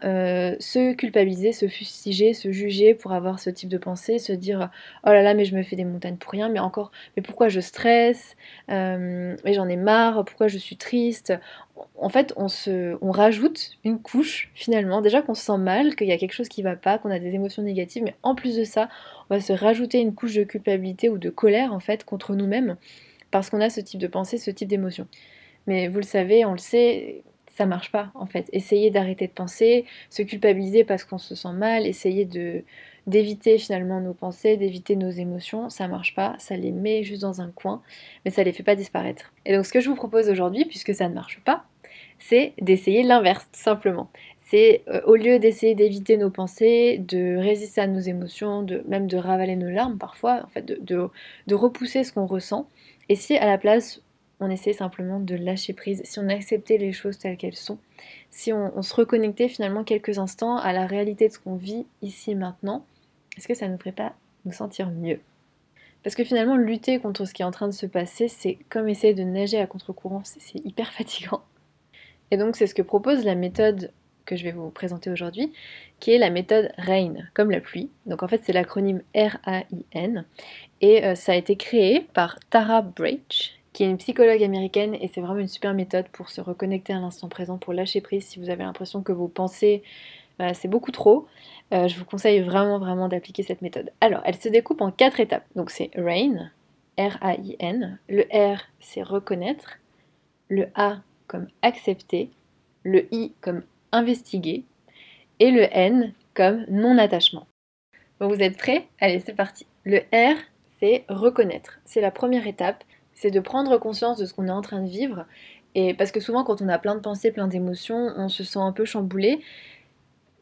euh, 0.03 0.55
se 0.59 0.93
culpabiliser, 0.93 1.51
se 1.51 1.67
fustiger, 1.67 2.33
se 2.33 2.51
juger 2.51 2.93
pour 2.93 3.13
avoir 3.13 3.39
ce 3.39 3.49
type 3.49 3.69
de 3.69 3.77
pensée, 3.77 4.19
se 4.19 4.33
dire 4.33 4.69
oh 5.05 5.09
là 5.09 5.21
là 5.21 5.33
mais 5.33 5.45
je 5.45 5.55
me 5.55 5.63
fais 5.63 5.75
des 5.75 5.85
montagnes 5.85 6.17
pour 6.17 6.31
rien, 6.31 6.49
mais 6.49 6.59
encore 6.59 6.91
mais 7.15 7.23
pourquoi 7.23 7.49
je 7.49 7.59
stresse, 7.59 8.35
euh, 8.69 9.35
mais 9.43 9.53
j'en 9.53 9.67
ai 9.67 9.75
marre, 9.75 10.25
pourquoi 10.25 10.47
je 10.47 10.57
suis 10.57 10.77
triste? 10.77 11.33
En 11.97 12.09
fait 12.09 12.33
on 12.37 12.47
se, 12.47 12.97
on 13.01 13.11
rajoute 13.11 13.71
une 13.83 13.99
couche 13.99 14.51
finalement, 14.53 15.01
déjà 15.01 15.21
qu'on 15.21 15.33
se 15.33 15.43
sent 15.43 15.57
mal, 15.57 15.95
qu'il 15.95 16.07
y 16.07 16.11
a 16.11 16.17
quelque 16.17 16.33
chose 16.33 16.49
qui 16.49 16.61
va 16.61 16.75
pas, 16.75 16.97
qu'on 16.97 17.11
a 17.11 17.19
des 17.19 17.35
émotions 17.35 17.63
négatives, 17.63 18.03
mais 18.03 18.15
en 18.23 18.35
plus 18.35 18.55
de 18.57 18.63
ça 18.63 18.89
on 19.29 19.35
va 19.35 19.41
se 19.41 19.53
rajouter 19.53 19.99
une 19.99 20.13
couche 20.13 20.35
de 20.35 20.43
culpabilité 20.43 21.09
ou 21.09 21.17
de 21.17 21.29
colère 21.29 21.73
en 21.73 21.79
fait 21.79 22.03
contre 22.03 22.35
nous-mêmes 22.35 22.77
parce 23.31 23.49
qu'on 23.49 23.61
a 23.61 23.69
ce 23.69 23.81
type 23.81 23.99
de 23.99 24.07
pensée, 24.07 24.37
ce 24.37 24.51
type 24.51 24.67
d'émotion. 24.67 25.07
Mais 25.67 25.87
vous 25.89 25.97
le 25.97 26.05
savez, 26.05 26.45
on 26.45 26.53
le 26.53 26.57
sait, 26.57 27.23
ça 27.57 27.65
marche 27.65 27.92
pas 27.92 28.12
en 28.13 28.27
fait. 28.27 28.48
Essayer 28.54 28.92
d'arrêter 28.92 29.25
de 29.25 29.31
penser, 29.31 29.86
se 30.12 30.21
culpabiliser 30.21 30.83
parce 30.83 31.04
qu'on 31.04 31.18
se 31.18 31.33
sent 31.33 31.54
mal, 31.54 31.88
essayer 31.88 32.30
d'éviter 33.07 33.57
finalement 33.57 34.00
nos 34.00 34.13
pensées, 34.13 34.57
d'éviter 34.57 34.95
nos 34.95 35.09
émotions, 35.09 35.69
ça 35.69 35.88
marche 35.88 36.13
pas, 36.13 36.36
ça 36.38 36.56
les 36.56 36.71
met 36.71 37.01
juste 37.01 37.24
dans 37.24 37.42
un 37.42 37.50
coin, 37.50 37.81
mais 38.24 38.31
ça 38.31 38.44
les 38.44 38.51
fait 38.51 38.62
pas 38.62 38.75
disparaître. 38.75 39.33
Et 39.45 39.56
donc 39.56 39.65
ce 39.65 39.74
que 39.74 39.80
je 39.80 39.89
vous 39.89 39.95
propose 39.95 40.30
aujourd'hui, 40.30 40.65
puisque 40.65 40.94
ça 40.94 41.09
ne 41.09 41.15
marche 41.15 41.42
pas, 41.44 41.65
c'est 42.19 42.54
d'essayer 42.62 43.01
l'inverse 43.01 43.48
simplement. 43.54 44.12
C'est 44.45 44.83
euh, 44.88 45.01
au 45.06 45.15
lieu 45.15 45.39
d'essayer 45.39 45.74
d'éviter 45.74 46.15
nos 46.15 46.30
pensées, 46.30 47.00
de 47.00 47.38
résister 47.38 47.81
à 47.81 47.88
nos 47.88 48.00
émotions, 48.00 48.62
de 48.62 48.83
même 48.88 49.07
de 49.07 49.18
ravaler 49.18 49.56
nos 49.56 49.69
larmes 49.69 49.98
parfois, 49.98 50.44
en 50.45 50.48
fait, 50.48 50.63
de, 50.65 51.09
de 51.48 51.56
repousser 51.56 52.04
ce 52.04 52.13
qu'on 52.13 52.27
ressent, 52.27 52.69
et 53.09 53.15
si 53.15 53.36
à 53.36 53.45
la 53.45 53.57
place, 53.57 54.01
on 54.39 54.49
essaie 54.49 54.73
simplement 54.73 55.19
de 55.19 55.35
lâcher 55.35 55.73
prise, 55.73 56.01
si 56.03 56.19
on 56.19 56.29
acceptait 56.29 56.77
les 56.77 56.91
choses 56.91 57.17
telles 57.17 57.37
qu'elles 57.37 57.55
sont, 57.55 57.79
si 58.29 58.53
on, 58.53 58.81
se 58.81 58.93
reconnectait 58.93 59.49
finalement 59.49 59.83
quelques 59.83 60.19
instants 60.19 60.57
à 60.57 60.73
la 60.73 60.85
réalité 60.85 61.27
de 61.27 61.33
ce 61.33 61.39
qu'on 61.39 61.55
vit 61.55 61.85
ici 62.01 62.31
et 62.31 62.35
maintenant, 62.35 62.85
est-ce 63.37 63.47
que 63.47 63.55
ça 63.55 63.67
ne 63.67 63.77
ferait 63.77 63.91
pas 63.91 64.13
nous 64.45 64.51
sentir 64.51 64.89
mieux? 64.89 65.19
Parce 66.03 66.15
que 66.15 66.23
finalement, 66.23 66.55
lutter 66.55 66.99
contre 66.99 67.25
ce 67.25 67.33
qui 67.33 67.41
est 67.41 67.45
en 67.45 67.51
train 67.51 67.67
de 67.67 67.73
se 67.73 67.85
passer, 67.85 68.27
c'est 68.27 68.59
comme 68.69 68.87
essayer 68.87 69.13
de 69.13 69.23
nager 69.23 69.59
à 69.59 69.67
contre-courant, 69.67 70.21
c'est 70.23 70.63
hyper 70.63 70.91
fatigant. 70.93 71.41
Et 72.29 72.37
donc 72.37 72.55
c'est 72.55 72.67
ce 72.67 72.75
que 72.75 72.81
propose 72.81 73.25
la 73.25 73.35
méthode 73.35 73.91
que 74.25 74.35
je 74.35 74.43
vais 74.43 74.51
vous 74.51 74.69
présenter 74.69 75.09
aujourd'hui, 75.09 75.53
qui 75.99 76.11
est 76.11 76.17
la 76.17 76.29
méthode 76.29 76.71
RAIN, 76.77 77.15
comme 77.33 77.49
la 77.49 77.61
pluie. 77.61 77.89
Donc 78.05 78.21
en 78.21 78.27
fait 78.27 78.41
c'est 78.43 78.53
l'acronyme 78.53 79.01
R-A-I-N, 79.15 80.25
et 80.81 81.05
euh, 81.05 81.15
ça 81.15 81.31
a 81.31 81.35
été 81.35 81.55
créé 81.55 82.01
par 82.13 82.37
Tara 82.49 82.81
Brach, 82.81 83.56
qui 83.77 83.83
est 83.83 83.91
une 83.91 83.97
psychologue 83.97 84.41
américaine, 84.41 84.95
et 84.95 85.07
c'est 85.07 85.21
vraiment 85.21 85.39
une 85.39 85.47
super 85.47 85.75
méthode 85.75 86.07
pour 86.07 86.29
se 86.29 86.41
reconnecter 86.41 86.94
à 86.94 87.00
l'instant 87.00 87.29
présent, 87.29 87.59
pour 87.59 87.74
lâcher 87.74 88.01
prise 88.01 88.25
si 88.25 88.39
vous 88.39 88.50
avez 88.50 88.63
l'impression 88.63 89.03
que 89.03 89.12
vos 89.12 89.27
pensées, 89.27 89.83
bah, 90.39 90.56
c'est 90.56 90.68
beaucoup 90.68 90.89
trop. 90.89 91.27
Euh, 91.71 91.88
je 91.88 91.95
vous 92.00 92.03
conseille 92.03 92.39
vraiment 92.39 92.79
vraiment 92.79 93.07
d'appliquer 93.07 93.44
cette 93.44 93.62
méthode. 93.62 93.91
Alors, 94.01 94.21
elle 94.25 94.33
se 94.33 94.50
découpe 94.50 94.81
en 94.81 94.89
quatre 94.89 95.19
étapes. 95.19 95.45
Donc 95.56 95.69
c'est 95.69 95.91
RAIN, 95.95 96.50
R-A-I-N. 96.97 98.00
Le 98.09 98.24
R, 98.33 98.62
c'est 98.79 99.03
reconnaître. 99.03 99.77
Le 100.50 100.69
A 100.73 100.97
comme 101.27 101.45
accepter. 101.62 102.31
Le 102.81 103.07
I 103.13 103.33
comme 103.42 103.61
investiguer. 103.92 104.63
Et 105.40 105.51
le 105.51 105.68
N 105.71 106.13
comme 106.33 106.66
non-attachement. 106.68 107.45
Bon, 108.19 108.28
vous 108.28 108.42
êtes 108.42 108.57
prêts? 108.57 108.87
Allez, 108.99 109.19
c'est 109.19 109.35
parti. 109.35 109.68
Le 109.83 109.99
R, 110.11 110.35
c'est 110.80 111.06
reconnaître. 111.09 111.80
C'est 111.85 112.01
la 112.01 112.09
première 112.09 112.47
étape, 112.47 112.83
c'est 113.18 113.31
de 113.31 113.40
prendre 113.40 113.80
conscience 113.80 114.19
de 114.19 114.28
ce 114.28 114.33
qu'on 114.36 114.47
est 114.47 114.52
en 114.52 114.62
train 114.62 114.80
de 114.80 114.88
vivre. 114.88 115.26
Et 115.74 115.95
parce 115.95 116.12
que 116.12 116.19
souvent, 116.19 116.44
quand 116.44 116.62
on 116.62 116.69
a 116.69 116.78
plein 116.78 116.94
de 116.94 117.00
pensées, 117.00 117.31
plein 117.31 117.47
d'émotions, 117.47 118.14
on 118.16 118.30
se 118.30 118.44
sent 118.44 118.59
un 118.59 118.71
peu 118.71 118.86
chamboulé. 118.86 119.42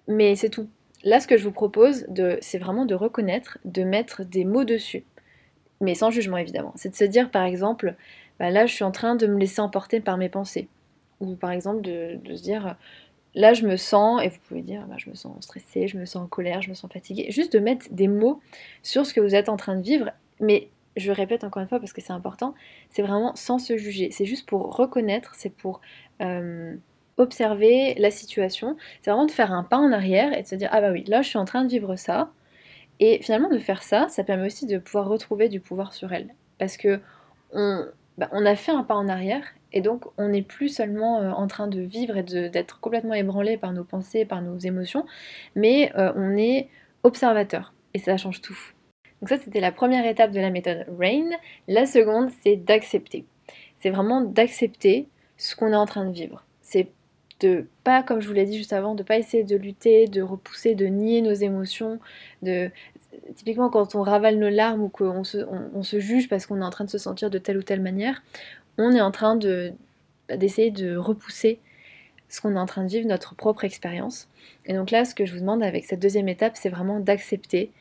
Mais 0.09 0.35
c'est 0.35 0.49
tout. 0.49 0.67
Là, 1.05 1.21
ce 1.21 1.27
que 1.27 1.37
je 1.37 1.45
vous 1.45 1.53
propose, 1.53 2.05
c'est 2.41 2.57
vraiment 2.57 2.85
de 2.85 2.93
reconnaître, 2.93 3.59
de 3.63 3.83
mettre 3.85 4.25
des 4.25 4.43
mots 4.43 4.65
dessus. 4.65 5.05
Mais 5.79 5.95
sans 5.95 6.11
jugement, 6.11 6.35
évidemment. 6.35 6.73
C'est 6.75 6.89
de 6.89 6.95
se 6.95 7.05
dire, 7.05 7.31
par 7.31 7.43
exemple, 7.43 7.95
bah 8.39 8.49
là, 8.49 8.65
je 8.65 8.73
suis 8.73 8.83
en 8.83 8.91
train 8.91 9.15
de 9.15 9.25
me 9.25 9.39
laisser 9.39 9.61
emporter 9.61 10.01
par 10.01 10.17
mes 10.17 10.29
pensées. 10.29 10.67
Ou 11.21 11.35
par 11.35 11.51
exemple, 11.51 11.81
de, 11.81 12.19
se 12.35 12.41
dire, 12.41 12.75
là, 13.35 13.53
je 13.53 13.65
me 13.65 13.77
sens, 13.77 14.21
et 14.21 14.27
vous 14.27 14.39
pouvez 14.49 14.61
dire, 14.61 14.85
bah, 14.89 14.95
je 14.97 15.09
me 15.09 15.15
sens 15.15 15.33
stressée, 15.39 15.87
je 15.87 15.97
me 15.97 16.03
sens 16.03 16.23
en 16.23 16.27
colère, 16.27 16.61
je 16.61 16.69
me 16.69 16.75
sens 16.75 16.91
fatiguée. 16.91 17.27
Juste 17.29 17.53
de 17.53 17.59
mettre 17.59 17.85
des 17.91 18.09
mots 18.09 18.41
sur 18.83 19.05
ce 19.05 19.13
que 19.13 19.21
vous 19.21 19.33
êtes 19.33 19.47
en 19.47 19.55
train 19.55 19.77
de 19.77 19.81
vivre. 19.81 20.11
Mais 20.41 20.67
je 20.95 21.11
répète 21.11 21.43
encore 21.43 21.61
une 21.61 21.67
fois 21.67 21.79
parce 21.79 21.93
que 21.93 22.01
c'est 22.01 22.13
important, 22.13 22.53
c'est 22.89 23.01
vraiment 23.01 23.35
sans 23.35 23.59
se 23.59 23.77
juger. 23.77 24.09
C'est 24.11 24.25
juste 24.25 24.47
pour 24.47 24.75
reconnaître, 24.75 25.33
c'est 25.35 25.49
pour 25.49 25.81
euh, 26.21 26.75
observer 27.17 27.95
la 27.95 28.11
situation. 28.11 28.77
C'est 29.01 29.11
vraiment 29.11 29.25
de 29.25 29.31
faire 29.31 29.51
un 29.51 29.63
pas 29.63 29.77
en 29.77 29.91
arrière 29.91 30.37
et 30.37 30.43
de 30.43 30.47
se 30.47 30.55
dire 30.55 30.69
ah 30.71 30.81
bah 30.81 30.91
oui, 30.91 31.03
là 31.07 31.21
je 31.21 31.29
suis 31.29 31.37
en 31.37 31.45
train 31.45 31.63
de 31.63 31.69
vivre 31.69 31.95
ça. 31.95 32.31
Et 32.99 33.19
finalement 33.21 33.49
de 33.49 33.59
faire 33.59 33.83
ça, 33.83 34.07
ça 34.07 34.23
permet 34.23 34.45
aussi 34.45 34.65
de 34.65 34.77
pouvoir 34.77 35.07
retrouver 35.07 35.49
du 35.49 35.59
pouvoir 35.59 35.93
sur 35.93 36.13
elle. 36.13 36.33
Parce 36.59 36.77
que 36.77 37.01
on, 37.51 37.85
bah, 38.17 38.29
a 38.31 38.55
fait 38.55 38.71
un 38.71 38.83
pas 38.83 38.95
en 38.95 39.07
arrière 39.09 39.43
et 39.73 39.81
donc 39.81 40.05
on 40.17 40.29
n'est 40.29 40.41
plus 40.41 40.69
seulement 40.69 41.19
euh, 41.21 41.31
en 41.31 41.47
train 41.47 41.67
de 41.67 41.81
vivre 41.81 42.17
et 42.17 42.23
d'être 42.23 42.79
complètement 42.79 43.13
ébranlé 43.13 43.57
par 43.57 43.73
nos 43.73 43.83
pensées, 43.83 44.25
par 44.25 44.41
nos 44.41 44.57
émotions, 44.57 45.05
mais 45.55 45.91
euh, 45.97 46.13
on 46.15 46.37
est 46.37 46.69
observateur. 47.03 47.73
Et 47.93 47.99
ça 47.99 48.17
change 48.17 48.41
tout. 48.41 48.74
Donc 49.21 49.29
ça, 49.29 49.37
c'était 49.37 49.59
la 49.59 49.71
première 49.71 50.05
étape 50.05 50.31
de 50.31 50.39
la 50.39 50.49
méthode 50.49 50.85
RAIN. 50.99 51.29
La 51.67 51.85
seconde, 51.85 52.29
c'est 52.43 52.57
d'accepter. 52.57 53.25
C'est 53.79 53.89
vraiment 53.89 54.21
d'accepter 54.21 55.07
ce 55.37 55.55
qu'on 55.55 55.71
est 55.71 55.75
en 55.75 55.85
train 55.85 56.05
de 56.05 56.13
vivre. 56.13 56.43
C'est 56.61 56.89
de 57.41 57.67
pas, 57.83 58.01
comme 58.03 58.21
je 58.21 58.27
vous 58.27 58.33
l'ai 58.33 58.45
dit 58.45 58.57
juste 58.57 58.73
avant, 58.73 58.95
de 58.95 59.03
pas 59.03 59.17
essayer 59.17 59.43
de 59.43 59.55
lutter, 59.55 60.07
de 60.07 60.21
repousser, 60.21 60.75
de 60.75 60.85
nier 60.85 61.21
nos 61.21 61.33
émotions, 61.33 61.99
de 62.41 62.71
typiquement 63.35 63.69
quand 63.69 63.95
on 63.95 64.01
ravale 64.01 64.37
nos 64.37 64.49
larmes 64.49 64.81
ou 64.81 64.89
qu'on 64.89 65.23
se, 65.23 65.99
juge 65.99 66.29
parce 66.29 66.45
qu'on 66.45 66.61
est 66.61 66.65
en 66.65 66.69
train 66.69 66.85
de 66.85 66.89
se 66.89 66.97
sentir 66.97 67.29
de 67.29 67.37
telle 67.37 67.57
ou 67.57 67.63
telle 67.63 67.81
manière, 67.81 68.23
on 68.77 68.91
est 68.91 69.01
en 69.01 69.11
train 69.11 69.35
de, 69.35 69.73
bah, 70.29 70.37
d'essayer 70.37 70.71
de 70.71 70.95
repousser 70.95 71.59
ce 72.29 72.41
qu'on 72.41 72.55
est 72.55 72.59
en 72.59 72.65
train 72.65 72.83
de 72.83 72.89
vivre, 72.89 73.07
notre 73.07 73.35
propre 73.35 73.63
expérience. 73.63 74.27
Et 74.65 74.73
donc 74.73 74.91
là, 74.91 75.05
ce 75.05 75.15
que 75.15 75.25
je 75.25 75.33
vous 75.33 75.39
demande 75.39 75.63
avec 75.63 75.85
cette 75.85 75.99
deuxième 75.99 76.27
étape, 76.27 76.55
c'est 76.55 76.69
vraiment 76.69 76.99
d'accepter 76.99 77.71